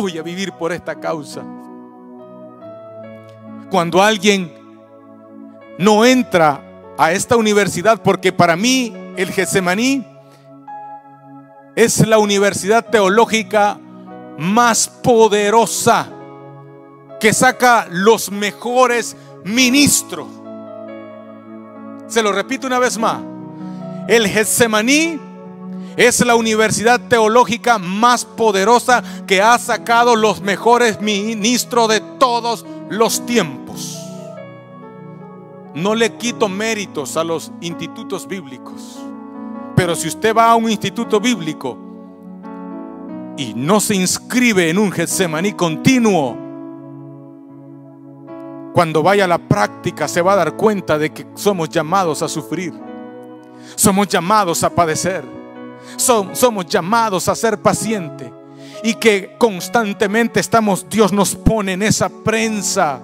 Voy 0.00 0.16
a 0.16 0.22
vivir 0.22 0.52
por 0.52 0.72
esta 0.72 0.94
causa. 0.94 1.42
Cuando 3.68 4.00
alguien 4.00 4.52
no 5.76 6.04
entra 6.04 6.62
a 6.96 7.12
esta 7.12 7.36
universidad, 7.36 8.00
porque 8.00 8.32
para 8.32 8.54
mí 8.54 8.94
el 9.16 9.32
Getsemaní 9.32 10.06
es 11.74 12.06
la 12.06 12.18
universidad 12.18 12.86
teológica 12.86 13.78
más 14.38 14.88
poderosa 14.88 16.08
que 17.18 17.32
saca 17.32 17.88
los 17.90 18.30
mejores 18.30 19.16
ministros. 19.44 20.28
Se 22.06 22.22
lo 22.22 22.30
repito 22.30 22.68
una 22.68 22.78
vez 22.78 22.96
más. 22.98 23.20
El 24.06 24.28
Getsemaní 24.28 25.27
es 25.98 26.24
la 26.24 26.36
universidad 26.36 27.08
teológica 27.08 27.76
más 27.78 28.24
poderosa 28.24 29.02
que 29.26 29.42
ha 29.42 29.58
sacado 29.58 30.14
los 30.14 30.40
mejores 30.40 31.00
ministros 31.00 31.88
de 31.88 32.00
todos 32.20 32.64
los 32.88 33.26
tiempos. 33.26 33.98
No 35.74 35.96
le 35.96 36.14
quito 36.14 36.48
méritos 36.48 37.16
a 37.16 37.24
los 37.24 37.50
institutos 37.60 38.28
bíblicos. 38.28 39.00
Pero 39.74 39.96
si 39.96 40.06
usted 40.06 40.36
va 40.36 40.52
a 40.52 40.54
un 40.54 40.70
instituto 40.70 41.18
bíblico 41.18 41.76
y 43.36 43.54
no 43.54 43.80
se 43.80 43.96
inscribe 43.96 44.70
en 44.70 44.78
un 44.78 44.92
Getsemaní 44.92 45.54
continuo, 45.54 46.36
cuando 48.72 49.02
vaya 49.02 49.24
a 49.24 49.28
la 49.28 49.38
práctica 49.38 50.06
se 50.06 50.22
va 50.22 50.34
a 50.34 50.36
dar 50.36 50.56
cuenta 50.56 50.96
de 50.96 51.10
que 51.10 51.26
somos 51.34 51.68
llamados 51.68 52.22
a 52.22 52.28
sufrir. 52.28 52.72
Somos 53.74 54.06
llamados 54.06 54.62
a 54.62 54.70
padecer. 54.70 55.37
Somos 55.96 56.66
llamados 56.66 57.28
a 57.28 57.34
ser 57.34 57.58
pacientes. 57.58 58.30
Y 58.82 58.94
que 58.94 59.34
constantemente 59.38 60.38
estamos, 60.40 60.88
Dios 60.88 61.12
nos 61.12 61.34
pone 61.34 61.72
en 61.72 61.82
esa 61.82 62.08
prensa 62.08 63.02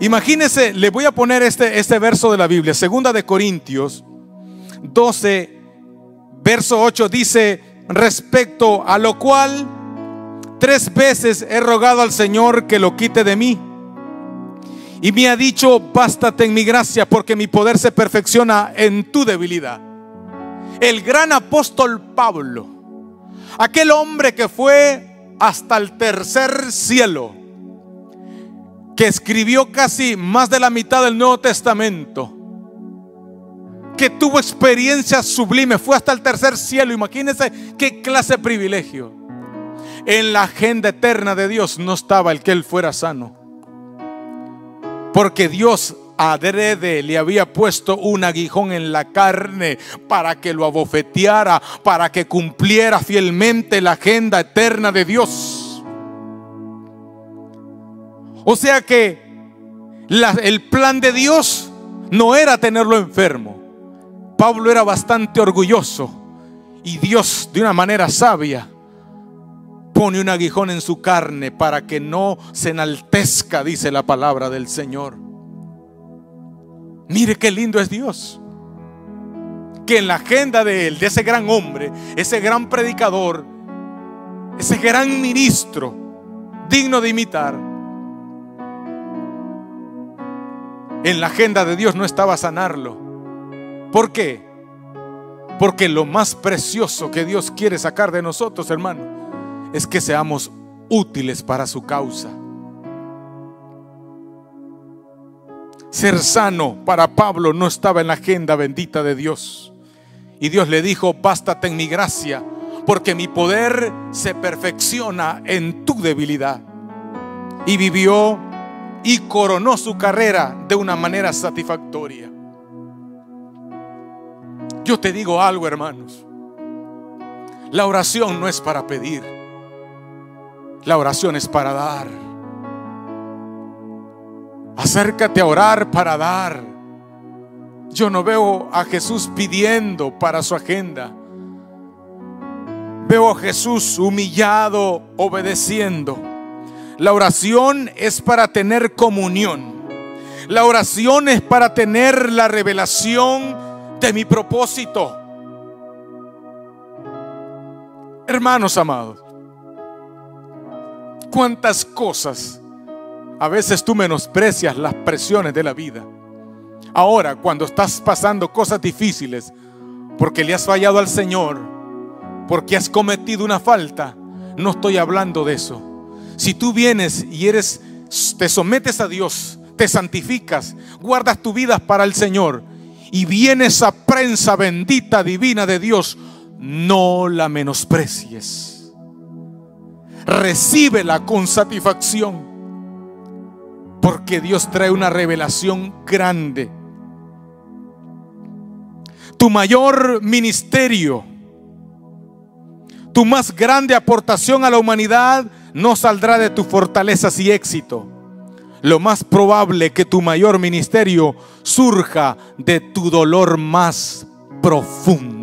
Imagínese, 0.00 0.74
le 0.74 0.90
voy 0.90 1.06
a 1.06 1.12
poner 1.12 1.42
este, 1.42 1.78
este 1.78 1.98
verso 1.98 2.30
de 2.30 2.36
la 2.36 2.46
Biblia, 2.46 2.74
segunda 2.74 3.14
de 3.14 3.24
Corintios 3.24 4.04
12, 4.82 5.58
verso 6.42 6.82
8 6.82 7.08
dice, 7.08 7.60
respecto 7.88 8.86
a 8.86 8.98
lo 8.98 9.18
cual 9.18 9.66
tres 10.60 10.92
veces 10.92 11.46
he 11.48 11.60
rogado 11.60 12.02
al 12.02 12.12
Señor 12.12 12.66
que 12.66 12.78
lo 12.78 12.94
quite 12.94 13.24
de 13.24 13.36
mí. 13.36 13.58
Y 15.02 15.12
me 15.12 15.28
ha 15.28 15.36
dicho, 15.36 15.78
bástate 15.80 16.44
en 16.44 16.54
mi 16.54 16.64
gracia, 16.64 17.08
porque 17.08 17.36
mi 17.36 17.46
poder 17.46 17.78
se 17.78 17.92
perfecciona 17.92 18.72
en 18.74 19.10
tu 19.12 19.24
debilidad. 19.24 19.80
El 20.80 21.02
gran 21.02 21.32
apóstol 21.32 22.00
Pablo, 22.14 22.66
aquel 23.58 23.90
hombre 23.90 24.34
que 24.34 24.48
fue 24.48 25.34
hasta 25.38 25.76
el 25.76 25.96
tercer 25.96 26.72
cielo, 26.72 27.34
que 28.96 29.06
escribió 29.06 29.70
casi 29.70 30.16
más 30.16 30.48
de 30.48 30.60
la 30.60 30.70
mitad 30.70 31.04
del 31.04 31.18
Nuevo 31.18 31.38
Testamento, 31.38 32.32
que 33.96 34.10
tuvo 34.10 34.38
experiencias 34.38 35.26
sublimes, 35.26 35.80
fue 35.80 35.96
hasta 35.96 36.12
el 36.12 36.22
tercer 36.22 36.56
cielo, 36.56 36.92
imagínense 36.92 37.52
qué 37.78 38.02
clase 38.02 38.34
de 38.34 38.38
privilegio. 38.38 39.14
En 40.06 40.32
la 40.32 40.44
agenda 40.44 40.90
eterna 40.90 41.34
de 41.34 41.48
Dios 41.48 41.78
no 41.78 41.94
estaba 41.94 42.32
el 42.32 42.40
que 42.40 42.52
él 42.52 42.64
fuera 42.64 42.92
sano, 42.92 43.35
porque 45.16 45.48
Dios 45.48 45.96
adrede 46.18 47.02
le 47.02 47.16
había 47.16 47.50
puesto 47.50 47.96
un 47.96 48.22
aguijón 48.22 48.70
en 48.70 48.92
la 48.92 49.06
carne 49.12 49.78
para 50.06 50.38
que 50.42 50.52
lo 50.52 50.66
abofeteara, 50.66 51.62
para 51.82 52.12
que 52.12 52.26
cumpliera 52.26 52.98
fielmente 52.98 53.80
la 53.80 53.92
agenda 53.92 54.40
eterna 54.40 54.92
de 54.92 55.06
Dios. 55.06 55.82
O 58.44 58.56
sea 58.56 58.82
que 58.82 59.18
el 60.10 60.68
plan 60.68 61.00
de 61.00 61.12
Dios 61.12 61.72
no 62.10 62.36
era 62.36 62.58
tenerlo 62.58 62.98
enfermo. 62.98 63.56
Pablo 64.36 64.70
era 64.70 64.82
bastante 64.82 65.40
orgulloso 65.40 66.10
y 66.84 66.98
Dios 66.98 67.48
de 67.54 67.62
una 67.62 67.72
manera 67.72 68.10
sabia 68.10 68.68
pone 69.96 70.20
un 70.20 70.28
aguijón 70.28 70.68
en 70.68 70.82
su 70.82 71.00
carne 71.00 71.50
para 71.50 71.86
que 71.86 72.00
no 72.00 72.36
se 72.52 72.68
enaltezca, 72.68 73.64
dice 73.64 73.90
la 73.90 74.02
palabra 74.02 74.50
del 74.50 74.68
Señor. 74.68 75.16
Mire 77.08 77.36
qué 77.36 77.50
lindo 77.50 77.80
es 77.80 77.88
Dios. 77.88 78.38
Que 79.86 79.96
en 79.96 80.06
la 80.06 80.16
agenda 80.16 80.64
de 80.64 80.88
él, 80.88 80.98
de 80.98 81.06
ese 81.06 81.22
gran 81.22 81.48
hombre, 81.48 81.90
ese 82.14 82.40
gran 82.40 82.68
predicador, 82.68 83.46
ese 84.58 84.76
gran 84.76 85.22
ministro, 85.22 85.94
digno 86.68 87.00
de 87.00 87.08
imitar, 87.08 87.54
en 91.04 91.20
la 91.20 91.28
agenda 91.28 91.64
de 91.64 91.74
Dios 91.74 91.94
no 91.94 92.04
estaba 92.04 92.36
sanarlo. 92.36 92.98
¿Por 93.92 94.12
qué? 94.12 94.46
Porque 95.58 95.88
lo 95.88 96.04
más 96.04 96.34
precioso 96.34 97.10
que 97.10 97.24
Dios 97.24 97.50
quiere 97.50 97.78
sacar 97.78 98.12
de 98.12 98.20
nosotros, 98.20 98.70
hermano, 98.70 99.25
es 99.72 99.86
que 99.86 100.00
seamos 100.00 100.50
útiles 100.88 101.42
para 101.42 101.66
su 101.66 101.82
causa. 101.82 102.30
Ser 105.90 106.18
sano 106.18 106.84
para 106.84 107.08
Pablo 107.08 107.52
no 107.52 107.66
estaba 107.66 108.00
en 108.00 108.08
la 108.08 108.14
agenda 108.14 108.56
bendita 108.56 109.02
de 109.02 109.14
Dios. 109.14 109.72
Y 110.40 110.50
Dios 110.50 110.68
le 110.68 110.82
dijo, 110.82 111.14
bástate 111.14 111.68
en 111.68 111.76
mi 111.76 111.86
gracia, 111.86 112.44
porque 112.84 113.14
mi 113.14 113.28
poder 113.28 113.92
se 114.10 114.34
perfecciona 114.34 115.42
en 115.46 115.84
tu 115.84 116.00
debilidad. 116.00 116.60
Y 117.64 117.78
vivió 117.78 118.38
y 119.02 119.18
coronó 119.20 119.76
su 119.76 119.96
carrera 119.96 120.56
de 120.68 120.74
una 120.74 120.96
manera 120.96 121.32
satisfactoria. 121.32 122.30
Yo 124.84 125.00
te 125.00 125.12
digo 125.12 125.40
algo, 125.40 125.66
hermanos. 125.66 126.24
La 127.72 127.86
oración 127.86 128.38
no 128.38 128.48
es 128.48 128.60
para 128.60 128.86
pedir. 128.86 129.35
La 130.86 130.96
oración 130.96 131.34
es 131.34 131.48
para 131.48 131.72
dar. 131.72 132.06
Acércate 134.76 135.40
a 135.40 135.46
orar 135.46 135.90
para 135.90 136.16
dar. 136.16 136.62
Yo 137.90 138.08
no 138.08 138.22
veo 138.22 138.68
a 138.70 138.84
Jesús 138.84 139.28
pidiendo 139.34 140.16
para 140.16 140.44
su 140.44 140.54
agenda. 140.54 141.12
Veo 143.08 143.30
a 143.30 143.34
Jesús 143.34 143.98
humillado, 143.98 145.02
obedeciendo. 145.16 146.16
La 146.98 147.12
oración 147.12 147.90
es 147.96 148.22
para 148.22 148.46
tener 148.46 148.94
comunión. 148.94 149.74
La 150.46 150.64
oración 150.64 151.28
es 151.28 151.40
para 151.40 151.74
tener 151.74 152.30
la 152.30 152.46
revelación 152.46 153.98
de 153.98 154.12
mi 154.12 154.24
propósito. 154.24 155.16
Hermanos 158.28 158.78
amados, 158.78 159.25
cuántas 161.30 161.84
cosas 161.84 162.60
a 163.38 163.48
veces 163.48 163.84
tú 163.84 163.94
menosprecias 163.94 164.76
las 164.76 164.94
presiones 164.94 165.52
de 165.52 165.62
la 165.62 165.74
vida. 165.74 166.04
Ahora, 166.94 167.36
cuando 167.36 167.66
estás 167.66 168.00
pasando 168.00 168.52
cosas 168.52 168.80
difíciles, 168.80 169.52
porque 170.18 170.44
le 170.44 170.54
has 170.54 170.64
fallado 170.64 170.98
al 170.98 171.08
Señor, 171.08 171.60
porque 172.48 172.76
has 172.76 172.88
cometido 172.88 173.44
una 173.44 173.60
falta, 173.60 174.16
no 174.56 174.70
estoy 174.70 174.96
hablando 174.96 175.44
de 175.44 175.54
eso. 175.54 175.82
Si 176.36 176.54
tú 176.54 176.72
vienes 176.72 177.26
y 177.30 177.48
eres, 177.48 177.80
te 178.38 178.48
sometes 178.48 179.00
a 179.00 179.08
Dios, 179.08 179.58
te 179.76 179.88
santificas, 179.88 180.74
guardas 181.00 181.38
tu 181.42 181.52
vida 181.52 181.78
para 181.78 182.04
el 182.04 182.14
Señor 182.14 182.62
y 183.10 183.26
viene 183.26 183.66
esa 183.66 183.92
prensa 183.92 184.56
bendita 184.56 185.22
divina 185.22 185.66
de 185.66 185.78
Dios, 185.78 186.16
no 186.58 187.28
la 187.28 187.48
menosprecies. 187.48 188.75
Recíbela 190.26 191.24
con 191.24 191.46
satisfacción. 191.46 192.44
Porque 194.02 194.40
Dios 194.40 194.70
trae 194.70 194.90
una 194.90 195.08
revelación 195.08 195.94
grande. 196.04 196.70
Tu 199.38 199.50
mayor 199.50 200.22
ministerio, 200.22 201.24
tu 203.12 203.24
más 203.24 203.54
grande 203.54 203.94
aportación 203.94 204.64
a 204.64 204.70
la 204.70 204.78
humanidad 204.78 205.46
no 205.74 205.94
saldrá 205.94 206.38
de 206.38 206.50
tus 206.50 206.66
fortalezas 206.66 207.38
y 207.38 207.50
éxito. 207.50 208.06
Lo 208.82 208.98
más 208.98 209.24
probable 209.24 209.90
que 209.90 210.04
tu 210.04 210.22
mayor 210.22 210.58
ministerio 210.58 211.34
surja 211.62 212.36
de 212.58 212.80
tu 212.80 213.10
dolor 213.10 213.58
más 213.58 214.26
profundo. 214.62 215.35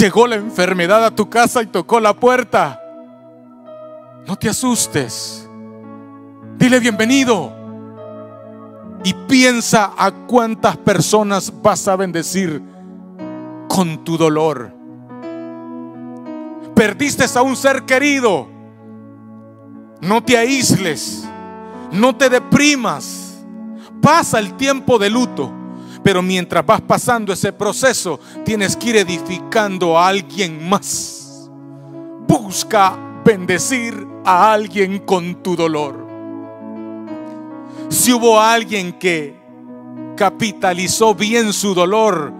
Llegó 0.00 0.26
la 0.26 0.36
enfermedad 0.36 1.04
a 1.04 1.14
tu 1.14 1.28
casa 1.28 1.62
y 1.62 1.66
tocó 1.66 2.00
la 2.00 2.14
puerta. 2.14 2.80
No 4.26 4.34
te 4.34 4.48
asustes. 4.48 5.46
Dile 6.56 6.80
bienvenido. 6.80 7.52
Y 9.04 9.12
piensa 9.12 9.92
a 9.98 10.10
cuántas 10.10 10.78
personas 10.78 11.52
vas 11.62 11.86
a 11.86 11.96
bendecir 11.96 12.62
con 13.68 14.02
tu 14.02 14.16
dolor. 14.16 14.72
Perdiste 16.74 17.26
a 17.34 17.42
un 17.42 17.54
ser 17.54 17.82
querido. 17.82 18.48
No 20.00 20.22
te 20.24 20.38
aísles. 20.38 21.28
No 21.92 22.16
te 22.16 22.30
deprimas. 22.30 23.44
Pasa 24.00 24.38
el 24.38 24.54
tiempo 24.54 24.98
de 24.98 25.10
luto. 25.10 25.59
Pero 26.02 26.22
mientras 26.22 26.64
vas 26.64 26.80
pasando 26.80 27.32
ese 27.32 27.52
proceso, 27.52 28.18
tienes 28.44 28.76
que 28.76 28.90
ir 28.90 28.96
edificando 28.96 29.98
a 29.98 30.08
alguien 30.08 30.68
más. 30.68 31.50
Busca 32.26 32.96
bendecir 33.24 34.06
a 34.24 34.52
alguien 34.52 35.00
con 35.00 35.42
tu 35.42 35.56
dolor. 35.56 36.06
Si 37.88 38.12
hubo 38.12 38.40
alguien 38.40 38.92
que 38.94 39.38
capitalizó 40.16 41.14
bien 41.14 41.52
su 41.52 41.74
dolor, 41.74 42.32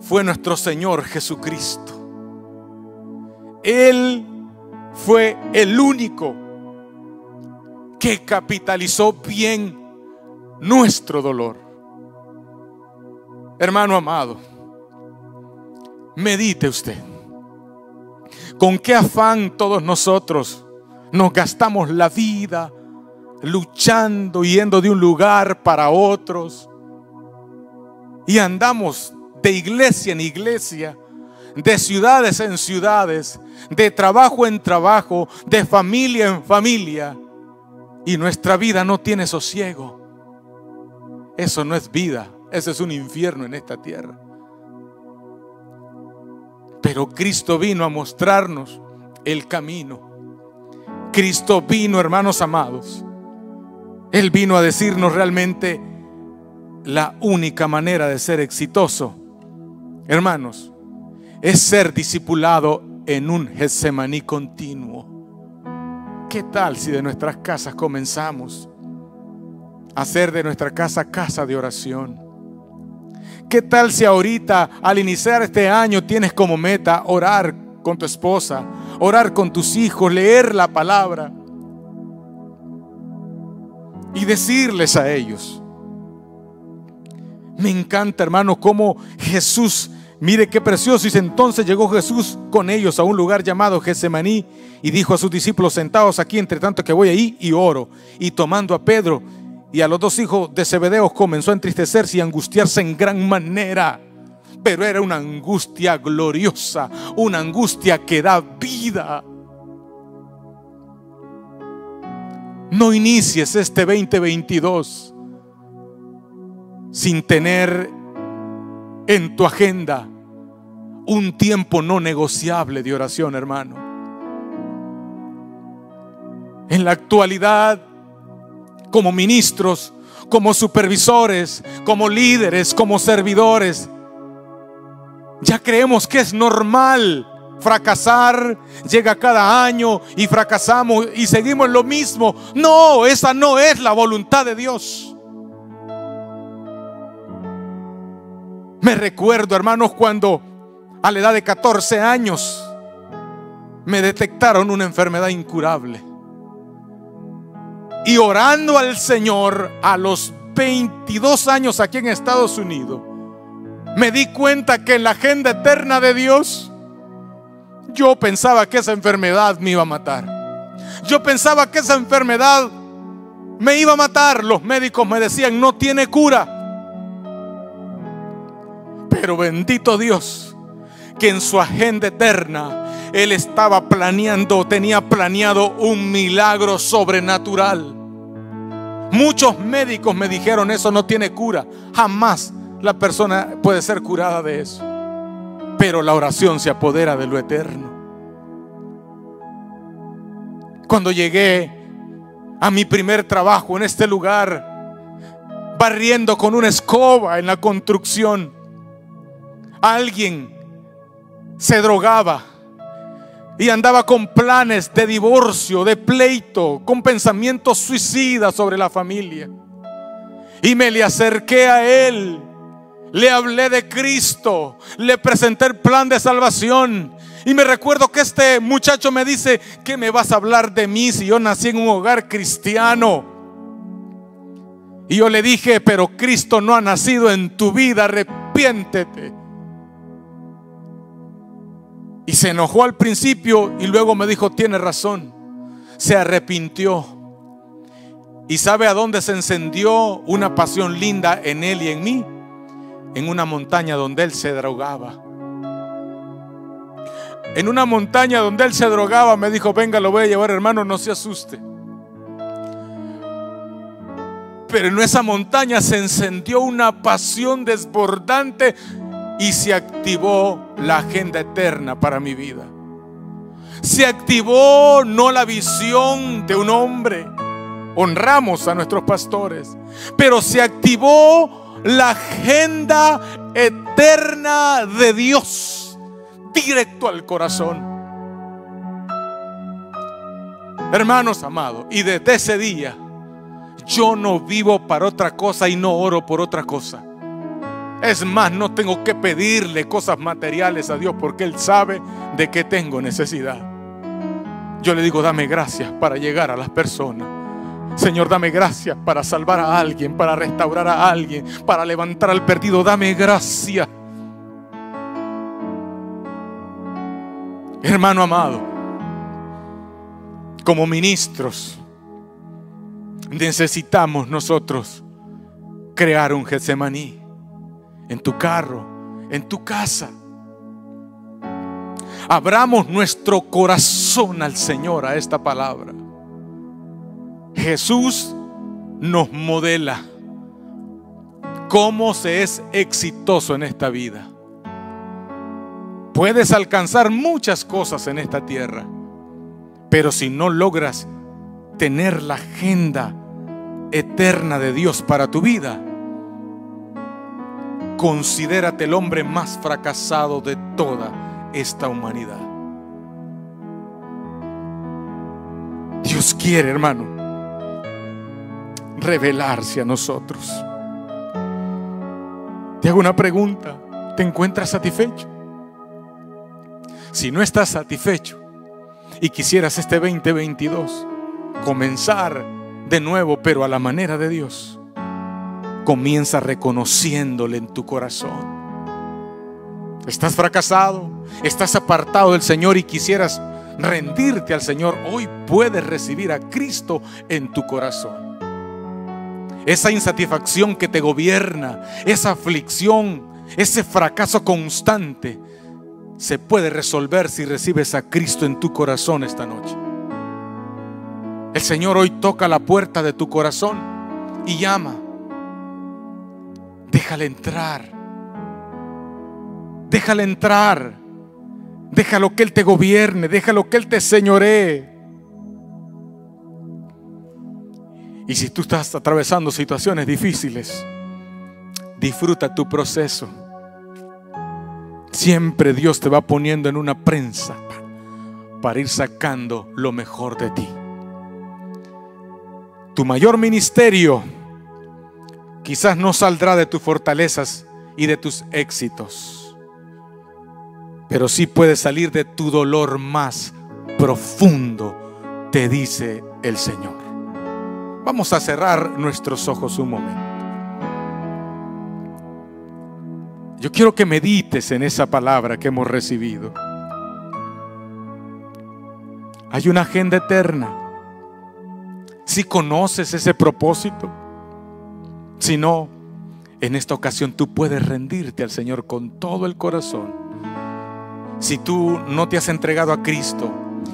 fue 0.00 0.24
nuestro 0.24 0.56
Señor 0.56 1.04
Jesucristo. 1.04 1.94
Él 3.62 4.24
fue 4.94 5.36
el 5.52 5.78
único 5.78 6.34
que 7.98 8.24
capitalizó 8.24 9.12
bien 9.12 9.76
nuestro 10.60 11.20
dolor. 11.20 11.67
Hermano 13.60 13.96
amado, 13.96 14.36
medite 16.14 16.68
usted. 16.68 16.96
¿Con 18.58 18.78
qué 18.78 18.94
afán 18.94 19.56
todos 19.56 19.82
nosotros 19.82 20.64
nos 21.12 21.32
gastamos 21.32 21.90
la 21.90 22.08
vida 22.08 22.72
luchando, 23.42 24.44
yendo 24.44 24.80
de 24.80 24.90
un 24.90 25.00
lugar 25.00 25.62
para 25.62 25.90
otros? 25.90 26.68
Y 28.26 28.38
andamos 28.38 29.12
de 29.42 29.52
iglesia 29.52 30.12
en 30.12 30.20
iglesia, 30.20 30.96
de 31.56 31.78
ciudades 31.78 32.38
en 32.40 32.58
ciudades, 32.58 33.40
de 33.70 33.90
trabajo 33.90 34.46
en 34.46 34.60
trabajo, 34.60 35.28
de 35.46 35.64
familia 35.64 36.28
en 36.28 36.44
familia. 36.44 37.18
Y 38.06 38.16
nuestra 38.16 38.56
vida 38.56 38.84
no 38.84 38.98
tiene 38.98 39.26
sosiego. 39.26 40.00
Eso 41.36 41.64
no 41.64 41.74
es 41.74 41.90
vida, 41.90 42.28
eso 42.50 42.70
es 42.70 42.80
un 42.80 42.92
infierno 42.92 43.44
en 43.44 43.54
esta 43.54 43.80
tierra. 43.80 44.18
Pero 46.82 47.08
Cristo 47.08 47.58
vino 47.58 47.84
a 47.84 47.88
mostrarnos 47.88 48.80
el 49.24 49.46
camino. 49.46 50.08
Cristo 51.12 51.62
vino, 51.62 52.00
hermanos 52.00 52.40
amados. 52.40 53.04
Él 54.12 54.30
vino 54.30 54.56
a 54.56 54.62
decirnos 54.62 55.14
realmente 55.14 55.80
la 56.84 57.16
única 57.20 57.68
manera 57.68 58.08
de 58.08 58.18
ser 58.18 58.40
exitoso, 58.40 59.14
hermanos, 60.06 60.72
es 61.42 61.60
ser 61.60 61.92
discipulado 61.92 62.82
en 63.06 63.28
un 63.28 63.48
Getsemaní 63.48 64.22
continuo. 64.22 66.26
¿Qué 66.30 66.42
tal 66.44 66.76
si 66.76 66.90
de 66.90 67.02
nuestras 67.02 67.38
casas 67.38 67.74
comenzamos 67.74 68.68
a 69.94 70.02
hacer 70.02 70.32
de 70.32 70.42
nuestra 70.42 70.70
casa 70.70 71.10
casa 71.10 71.44
de 71.44 71.56
oración? 71.56 72.27
¿Qué 73.48 73.62
tal 73.62 73.90
si 73.92 74.04
ahorita 74.04 74.68
al 74.82 74.98
iniciar 74.98 75.42
este 75.42 75.70
año 75.70 76.04
tienes 76.04 76.34
como 76.34 76.58
meta 76.58 77.02
orar 77.06 77.54
con 77.82 77.96
tu 77.96 78.04
esposa, 78.04 78.62
orar 79.00 79.32
con 79.32 79.50
tus 79.50 79.74
hijos, 79.76 80.12
leer 80.12 80.54
la 80.54 80.68
palabra 80.68 81.32
y 84.14 84.24
decirles 84.26 84.96
a 84.96 85.10
ellos? 85.10 85.62
Me 87.56 87.70
encanta, 87.70 88.22
hermano, 88.22 88.60
cómo 88.60 88.98
Jesús, 89.18 89.90
mire 90.20 90.46
qué 90.46 90.60
precioso. 90.60 91.08
Y 91.08 91.18
entonces 91.18 91.64
llegó 91.64 91.88
Jesús 91.88 92.38
con 92.50 92.68
ellos 92.68 92.98
a 92.98 93.02
un 93.02 93.16
lugar 93.16 93.42
llamado 93.42 93.80
Getsemaní 93.80 94.44
y 94.82 94.90
dijo 94.90 95.14
a 95.14 95.18
sus 95.18 95.30
discípulos, 95.30 95.72
sentados 95.72 96.18
aquí, 96.18 96.38
entre 96.38 96.60
tanto 96.60 96.84
que 96.84 96.92
voy 96.92 97.08
ahí 97.08 97.36
y 97.40 97.52
oro. 97.52 97.88
Y 98.18 98.30
tomando 98.30 98.74
a 98.74 98.84
Pedro 98.84 99.22
y 99.72 99.80
a 99.80 99.88
los 99.88 100.00
dos 100.00 100.18
hijos 100.18 100.54
de 100.54 100.64
Zebedeo 100.64 101.10
comenzó 101.10 101.50
a 101.50 101.54
entristecerse 101.54 102.18
y 102.18 102.20
angustiarse 102.20 102.80
en 102.80 102.96
gran 102.96 103.28
manera. 103.28 104.00
Pero 104.62 104.84
era 104.84 105.00
una 105.00 105.16
angustia 105.16 105.98
gloriosa, 105.98 106.90
una 107.16 107.38
angustia 107.38 107.98
que 108.04 108.22
da 108.22 108.40
vida. 108.40 109.22
No 112.70 112.92
inicies 112.92 113.54
este 113.54 113.84
2022 113.84 115.14
sin 116.90 117.22
tener 117.22 117.90
en 119.06 119.36
tu 119.36 119.44
agenda 119.44 120.08
un 121.06 121.36
tiempo 121.38 121.80
no 121.80 122.00
negociable 122.00 122.82
de 122.82 122.94
oración, 122.94 123.34
hermano. 123.34 123.76
En 126.68 126.84
la 126.84 126.90
actualidad 126.90 127.87
como 128.90 129.12
ministros, 129.12 129.92
como 130.28 130.54
supervisores, 130.54 131.62
como 131.84 132.08
líderes, 132.08 132.74
como 132.74 132.98
servidores. 132.98 133.88
Ya 135.42 135.58
creemos 135.58 136.06
que 136.06 136.20
es 136.20 136.32
normal 136.32 137.26
fracasar, 137.60 138.58
llega 138.88 139.16
cada 139.16 139.64
año 139.64 140.00
y 140.16 140.26
fracasamos 140.26 141.08
y 141.14 141.26
seguimos 141.26 141.68
lo 141.68 141.84
mismo. 141.84 142.34
No, 142.54 143.06
esa 143.06 143.34
no 143.34 143.58
es 143.58 143.80
la 143.80 143.92
voluntad 143.92 144.44
de 144.44 144.54
Dios. 144.54 145.14
Me 148.80 148.94
recuerdo, 148.94 149.56
hermanos, 149.56 149.92
cuando 149.94 150.40
a 151.02 151.10
la 151.10 151.18
edad 151.18 151.32
de 151.32 151.42
14 151.42 152.00
años 152.00 152.64
me 153.84 154.02
detectaron 154.02 154.70
una 154.70 154.84
enfermedad 154.84 155.28
incurable. 155.28 156.07
Y 158.08 158.16
orando 158.16 158.78
al 158.78 158.96
Señor 158.96 159.70
a 159.82 159.98
los 159.98 160.32
22 160.54 161.46
años 161.46 161.78
aquí 161.78 161.98
en 161.98 162.08
Estados 162.08 162.56
Unidos, 162.56 163.02
me 163.98 164.10
di 164.10 164.32
cuenta 164.32 164.82
que 164.82 164.94
en 164.94 165.02
la 165.02 165.10
agenda 165.10 165.50
eterna 165.50 166.00
de 166.00 166.14
Dios, 166.14 166.72
yo 167.92 168.16
pensaba 168.16 168.64
que 168.64 168.78
esa 168.78 168.92
enfermedad 168.92 169.58
me 169.58 169.72
iba 169.72 169.82
a 169.82 169.84
matar. 169.84 170.24
Yo 171.06 171.22
pensaba 171.22 171.70
que 171.70 171.80
esa 171.80 171.96
enfermedad 171.96 172.70
me 173.58 173.78
iba 173.78 173.92
a 173.92 173.96
matar. 173.96 174.42
Los 174.42 174.62
médicos 174.62 175.06
me 175.06 175.20
decían, 175.20 175.60
no 175.60 175.74
tiene 175.74 176.06
cura. 176.06 176.48
Pero 179.10 179.36
bendito 179.36 179.98
Dios, 179.98 180.56
que 181.18 181.28
en 181.28 181.42
su 181.42 181.60
agenda 181.60 182.08
eterna 182.08 183.10
Él 183.12 183.32
estaba 183.32 183.86
planeando, 183.86 184.66
tenía 184.66 185.06
planeado 185.06 185.72
un 185.72 186.10
milagro 186.10 186.78
sobrenatural. 186.78 187.97
Muchos 189.12 189.58
médicos 189.58 190.14
me 190.14 190.28
dijeron, 190.28 190.70
eso 190.70 190.90
no 190.90 191.04
tiene 191.04 191.32
cura. 191.32 191.66
Jamás 191.94 192.52
la 192.80 192.94
persona 192.94 193.56
puede 193.62 193.82
ser 193.82 194.02
curada 194.02 194.42
de 194.42 194.60
eso. 194.60 194.82
Pero 195.78 196.02
la 196.02 196.14
oración 196.14 196.60
se 196.60 196.70
apodera 196.70 197.16
de 197.16 197.26
lo 197.26 197.38
eterno. 197.38 197.88
Cuando 200.86 201.10
llegué 201.12 201.70
a 202.60 202.70
mi 202.70 202.84
primer 202.84 203.24
trabajo 203.24 203.76
en 203.76 203.84
este 203.84 204.06
lugar, 204.06 204.78
barriendo 205.78 206.36
con 206.36 206.54
una 206.54 206.68
escoba 206.68 207.38
en 207.38 207.46
la 207.46 207.56
construcción, 207.56 208.52
alguien 209.80 210.56
se 211.56 211.80
drogaba 211.80 212.42
y 213.58 213.70
andaba 213.70 214.06
con 214.06 214.32
planes 214.32 214.92
de 214.94 215.06
divorcio, 215.06 215.84
de 215.84 215.96
pleito, 215.96 216.80
con 216.84 217.02
pensamientos 217.02 217.78
suicidas 217.78 218.54
sobre 218.54 218.78
la 218.78 218.88
familia. 218.88 219.48
Y 220.62 220.76
me 220.76 220.90
le 220.90 221.02
acerqué 221.02 221.66
a 221.66 222.06
él, 222.06 222.40
le 223.12 223.30
hablé 223.30 223.68
de 223.68 223.88
Cristo, 223.88 224.78
le 224.96 225.18
presenté 225.18 225.66
el 225.66 225.76
plan 225.76 226.08
de 226.08 226.20
salvación. 226.20 227.12
Y 227.44 227.54
me 227.54 227.64
recuerdo 227.64 228.08
que 228.08 228.20
este 228.20 228.60
muchacho 228.60 229.10
me 229.10 229.24
dice, 229.24 229.60
¿qué 229.84 229.96
me 229.96 230.10
vas 230.10 230.30
a 230.30 230.36
hablar 230.36 230.72
de 230.72 230.86
mí 230.86 231.10
si 231.10 231.26
yo 231.26 231.40
nací 231.40 231.70
en 231.70 231.78
un 231.78 231.88
hogar 231.88 232.28
cristiano? 232.28 233.38
Y 235.08 235.16
yo 235.16 235.28
le 235.28 235.42
dije, 235.42 235.80
pero 235.80 236.16
Cristo 236.16 236.60
no 236.60 236.74
ha 236.74 236.80
nacido 236.80 237.30
en 237.30 237.56
tu 237.56 237.72
vida, 237.72 238.04
arrepiéntete. 238.04 239.37
Y 242.28 242.34
se 242.34 242.50
enojó 242.50 242.84
al 242.84 242.94
principio 242.94 243.72
y 243.80 243.86
luego 243.86 244.14
me 244.14 244.26
dijo, 244.26 244.50
tiene 244.50 244.76
razón. 244.76 245.32
Se 245.96 246.14
arrepintió. 246.14 247.06
¿Y 248.46 248.58
sabe 248.58 248.86
a 248.86 248.92
dónde 248.92 249.22
se 249.22 249.32
encendió 249.32 250.18
una 250.26 250.54
pasión 250.54 251.00
linda 251.00 251.40
en 251.42 251.64
él 251.64 251.80
y 251.80 251.88
en 251.88 252.04
mí? 252.04 252.22
En 253.14 253.30
una 253.30 253.46
montaña 253.46 253.96
donde 253.96 254.24
él 254.24 254.34
se 254.34 254.52
drogaba. 254.52 255.22
En 257.56 257.66
una 257.66 257.86
montaña 257.86 258.40
donde 258.40 258.64
él 258.64 258.74
se 258.74 258.84
drogaba, 258.84 259.38
me 259.38 259.50
dijo, 259.50 259.72
venga, 259.72 259.98
lo 259.98 260.10
voy 260.10 260.24
a 260.24 260.26
llevar, 260.26 260.50
hermano, 260.50 260.84
no 260.84 260.98
se 260.98 261.10
asuste. 261.10 261.58
Pero 264.68 264.88
en 264.88 264.98
esa 264.98 265.22
montaña 265.22 265.80
se 265.80 265.96
encendió 265.96 266.60
una 266.60 267.00
pasión 267.00 267.64
desbordante 267.64 268.74
y 269.38 269.50
se 269.54 269.72
activó 269.72 270.67
la 270.80 270.98
agenda 270.98 271.40
eterna 271.40 271.98
para 271.98 272.20
mi 272.20 272.34
vida. 272.34 272.66
Se 273.82 274.06
activó 274.06 275.04
no 275.04 275.30
la 275.30 275.44
visión 275.44 276.46
de 276.46 276.56
un 276.56 276.70
hombre, 276.70 277.26
honramos 277.94 278.66
a 278.68 278.74
nuestros 278.74 279.04
pastores, 279.04 279.76
pero 280.16 280.42
se 280.42 280.60
activó 280.60 281.80
la 281.84 282.10
agenda 282.10 283.20
eterna 283.54 284.86
de 284.86 285.12
Dios 285.12 285.98
directo 286.52 287.08
al 287.08 287.24
corazón. 287.24 287.86
Hermanos 290.92 291.42
amados, 291.42 291.86
y 291.90 292.02
desde 292.02 292.34
ese 292.34 292.58
día 292.58 292.96
yo 293.86 294.16
no 294.16 294.40
vivo 294.40 294.86
para 294.86 295.06
otra 295.06 295.36
cosa 295.36 295.68
y 295.68 295.76
no 295.76 295.94
oro 295.94 296.24
por 296.24 296.40
otra 296.40 296.64
cosa. 296.64 297.04
Es 298.02 298.24
más, 298.24 298.52
no 298.52 298.72
tengo 298.72 299.02
que 299.02 299.14
pedirle 299.14 299.88
cosas 299.88 300.18
materiales 300.18 300.88
a 300.88 300.96
Dios 300.96 301.14
porque 301.18 301.44
Él 301.44 301.58
sabe 301.58 302.00
de 302.36 302.48
qué 302.48 302.64
tengo 302.64 303.02
necesidad. 303.02 303.60
Yo 304.82 304.94
le 304.94 305.02
digo, 305.02 305.20
dame 305.20 305.46
gracias 305.48 305.90
para 305.92 306.16
llegar 306.16 306.50
a 306.50 306.56
las 306.56 306.70
personas. 306.70 307.26
Señor, 307.96 308.28
dame 308.28 308.50
gracias 308.50 308.96
para 309.04 309.24
salvar 309.24 309.58
a 309.58 309.76
alguien, 309.76 310.16
para 310.16 310.36
restaurar 310.36 310.86
a 310.86 311.10
alguien, 311.10 311.44
para 311.66 311.84
levantar 311.84 312.30
al 312.30 312.44
perdido. 312.44 312.84
Dame 312.84 313.12
gracias. 313.14 313.88
Hermano 317.82 318.22
amado, 318.22 318.60
como 320.64 320.86
ministros, 320.86 321.78
necesitamos 323.30 324.28
nosotros 324.28 325.02
crear 325.94 326.32
un 326.32 326.44
Getsemaní 326.44 327.17
en 328.08 328.20
tu 328.20 328.36
carro, 328.38 328.84
en 329.30 329.48
tu 329.48 329.64
casa. 329.64 330.10
Abramos 332.28 332.88
nuestro 332.88 333.40
corazón 333.40 334.42
al 334.42 334.56
Señor 334.56 335.06
a 335.06 335.16
esta 335.16 335.42
palabra. 335.42 335.92
Jesús 337.54 338.34
nos 339.00 339.32
modela 339.32 340.02
cómo 341.68 342.14
se 342.14 342.42
es 342.42 342.62
exitoso 342.72 343.54
en 343.54 343.62
esta 343.62 343.88
vida. 343.88 344.28
Puedes 346.12 346.52
alcanzar 346.52 347.10
muchas 347.10 347.64
cosas 347.64 348.06
en 348.08 348.18
esta 348.18 348.44
tierra, 348.44 348.86
pero 349.88 350.10
si 350.10 350.30
no 350.30 350.50
logras 350.50 351.06
tener 351.78 352.22
la 352.22 352.34
agenda 352.34 353.14
eterna 353.92 354.58
de 354.58 354.72
Dios 354.72 355.02
para 355.02 355.30
tu 355.30 355.40
vida, 355.40 355.80
considérate 357.98 358.84
el 358.84 358.94
hombre 358.94 359.24
más 359.24 359.58
fracasado 359.60 360.40
de 360.40 360.56
toda 360.76 361.50
esta 361.52 361.88
humanidad. 361.88 362.40
Dios 366.04 366.34
quiere, 366.34 366.70
hermano, 366.70 367.04
revelarse 368.96 369.82
a 369.82 369.84
nosotros. 369.84 370.48
Te 372.80 372.88
hago 372.88 373.00
una 373.00 373.14
pregunta. 373.14 373.76
¿Te 374.16 374.22
encuentras 374.22 374.70
satisfecho? 374.70 375.28
Si 377.12 377.30
no 377.30 377.42
estás 377.42 377.70
satisfecho 377.70 378.40
y 379.20 379.30
quisieras 379.30 379.78
este 379.78 379.98
2022 379.98 381.06
comenzar 381.64 382.44
de 382.88 383.00
nuevo, 383.00 383.42
pero 383.42 383.64
a 383.64 383.68
la 383.68 383.78
manera 383.78 384.16
de 384.18 384.28
Dios, 384.28 384.77
comienza 385.88 386.38
reconociéndole 386.38 387.56
en 387.56 387.66
tu 387.66 387.86
corazón. 387.86 388.28
Estás 390.06 390.36
fracasado, 390.36 391.08
estás 391.42 391.74
apartado 391.76 392.32
del 392.32 392.42
Señor 392.42 392.76
y 392.76 392.82
quisieras 392.82 393.40
rendirte 393.78 394.52
al 394.52 394.60
Señor. 394.60 394.98
Hoy 395.10 395.26
puedes 395.46 395.82
recibir 395.86 396.30
a 396.30 396.40
Cristo 396.40 397.00
en 397.30 397.50
tu 397.54 397.66
corazón. 397.66 398.38
Esa 399.64 399.90
insatisfacción 399.90 400.76
que 400.76 400.88
te 400.88 401.00
gobierna, 401.00 401.80
esa 402.04 402.32
aflicción, 402.32 403.26
ese 403.56 403.82
fracaso 403.82 404.44
constante, 404.44 405.38
se 406.18 406.38
puede 406.38 406.68
resolver 406.68 407.30
si 407.30 407.46
recibes 407.46 407.94
a 407.94 408.02
Cristo 408.02 408.44
en 408.44 408.60
tu 408.60 408.74
corazón 408.74 409.24
esta 409.24 409.46
noche. 409.46 409.74
El 411.54 411.62
Señor 411.62 411.96
hoy 411.96 412.10
toca 412.10 412.46
la 412.46 412.58
puerta 412.58 413.02
de 413.02 413.14
tu 413.14 413.30
corazón 413.30 413.78
y 414.44 414.58
llama. 414.58 415.07
Déjale 416.90 417.26
entrar. 417.26 417.84
Déjale 419.90 420.22
entrar. 420.22 420.98
Déjalo 421.92 422.34
que 422.34 422.42
Él 422.42 422.52
te 422.52 422.62
gobierne. 422.62 423.28
Déjalo 423.28 423.68
que 423.68 423.76
Él 423.76 423.86
te 423.88 424.00
señoree. 424.00 424.98
Y 428.26 428.34
si 428.34 428.50
tú 428.50 428.60
estás 428.60 428.94
atravesando 428.94 429.50
situaciones 429.50 430.06
difíciles, 430.06 430.84
disfruta 431.98 432.54
tu 432.54 432.68
proceso. 432.68 433.28
Siempre 435.10 435.72
Dios 435.72 435.98
te 435.98 436.10
va 436.10 436.20
poniendo 436.20 436.68
en 436.68 436.76
una 436.76 437.04
prensa 437.04 437.56
para 438.60 438.80
ir 438.80 438.88
sacando 438.88 439.70
lo 439.76 439.92
mejor 439.92 440.36
de 440.36 440.50
ti. 440.50 440.68
Tu 442.94 443.04
mayor 443.04 443.38
ministerio 443.38 444.22
quizás 445.68 445.98
no 445.98 446.14
saldrá 446.14 446.56
de 446.56 446.64
tus 446.64 446.80
fortalezas 446.80 447.66
y 447.94 448.06
de 448.06 448.16
tus 448.16 448.42
éxitos, 448.52 449.54
pero 451.10 451.28
sí 451.28 451.46
puede 451.46 451.76
salir 451.76 452.10
de 452.10 452.24
tu 452.24 452.50
dolor 452.50 452.96
más 452.96 453.52
profundo, 453.98 454.96
te 455.52 455.68
dice 455.68 456.24
el 456.42 456.56
Señor. 456.56 456.96
Vamos 458.02 458.32
a 458.32 458.40
cerrar 458.40 458.98
nuestros 458.98 459.46
ojos 459.46 459.78
un 459.78 459.90
momento. 459.90 460.22
Yo 463.60 463.70
quiero 463.70 463.94
que 463.94 464.06
medites 464.06 464.70
en 464.70 464.82
esa 464.82 465.04
palabra 465.04 465.58
que 465.58 465.68
hemos 465.68 465.86
recibido. 465.86 466.54
Hay 469.50 469.68
una 469.68 469.82
agenda 469.82 470.16
eterna. 470.16 470.74
Si 472.24 472.44
conoces 472.44 473.12
ese 473.12 473.34
propósito, 473.34 474.10
si 475.38 475.56
no, 475.56 475.88
en 476.60 476.74
esta 476.74 476.94
ocasión 476.94 477.32
tú 477.32 477.54
puedes 477.54 477.86
rendirte 477.86 478.42
al 478.42 478.50
Señor 478.50 478.86
con 478.86 479.10
todo 479.10 479.46
el 479.46 479.56
corazón. 479.56 480.12
Si 481.38 481.58
tú 481.58 482.00
no 482.08 482.28
te 482.28 482.36
has 482.36 482.48
entregado 482.48 482.92
a 482.92 483.02
Cristo 483.02 483.50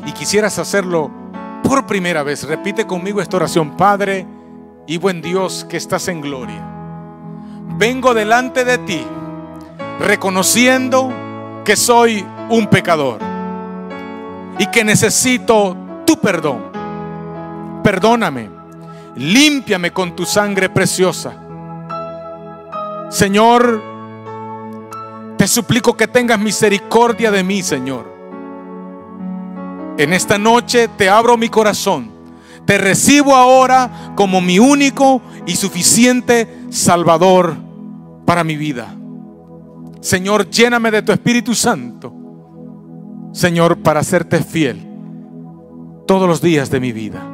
y 0.06 0.12
quisieras 0.12 0.58
hacerlo 0.58 1.10
por 1.62 1.86
primera 1.86 2.22
vez, 2.22 2.44
repite 2.44 2.86
conmigo 2.86 3.20
esta 3.20 3.36
oración, 3.36 3.76
Padre 3.76 4.26
y 4.86 4.98
buen 4.98 5.20
Dios 5.20 5.66
que 5.68 5.76
estás 5.76 6.08
en 6.08 6.20
gloria. 6.20 6.70
Vengo 7.76 8.14
delante 8.14 8.64
de 8.64 8.78
ti 8.78 9.04
reconociendo 10.00 11.12
que 11.64 11.76
soy 11.76 12.24
un 12.50 12.66
pecador 12.66 13.18
y 14.58 14.66
que 14.70 14.84
necesito 14.84 15.76
tu 16.06 16.18
perdón. 16.18 16.64
Perdóname, 17.82 18.53
límpiame 19.16 19.92
con 19.92 20.16
tu 20.16 20.24
sangre 20.24 20.68
preciosa. 20.68 21.40
Señor, 23.10 23.82
te 25.36 25.46
suplico 25.46 25.96
que 25.96 26.08
tengas 26.08 26.38
misericordia 26.38 27.30
de 27.30 27.44
mí, 27.44 27.62
Señor. 27.62 28.12
En 29.98 30.12
esta 30.12 30.38
noche 30.38 30.88
te 30.88 31.08
abro 31.08 31.36
mi 31.36 31.48
corazón. 31.48 32.12
Te 32.64 32.78
recibo 32.78 33.34
ahora 33.34 34.12
como 34.16 34.40
mi 34.40 34.58
único 34.58 35.20
y 35.46 35.54
suficiente 35.54 36.62
Salvador 36.70 37.56
para 38.24 38.42
mi 38.42 38.56
vida. 38.56 38.94
Señor, 40.00 40.50
lléname 40.50 40.90
de 40.90 41.02
tu 41.02 41.12
Espíritu 41.12 41.54
Santo. 41.54 42.12
Señor, 43.32 43.78
para 43.78 44.02
serte 44.02 44.42
fiel 44.42 44.86
todos 46.06 46.28
los 46.28 46.40
días 46.40 46.70
de 46.70 46.80
mi 46.80 46.92
vida. 46.92 47.33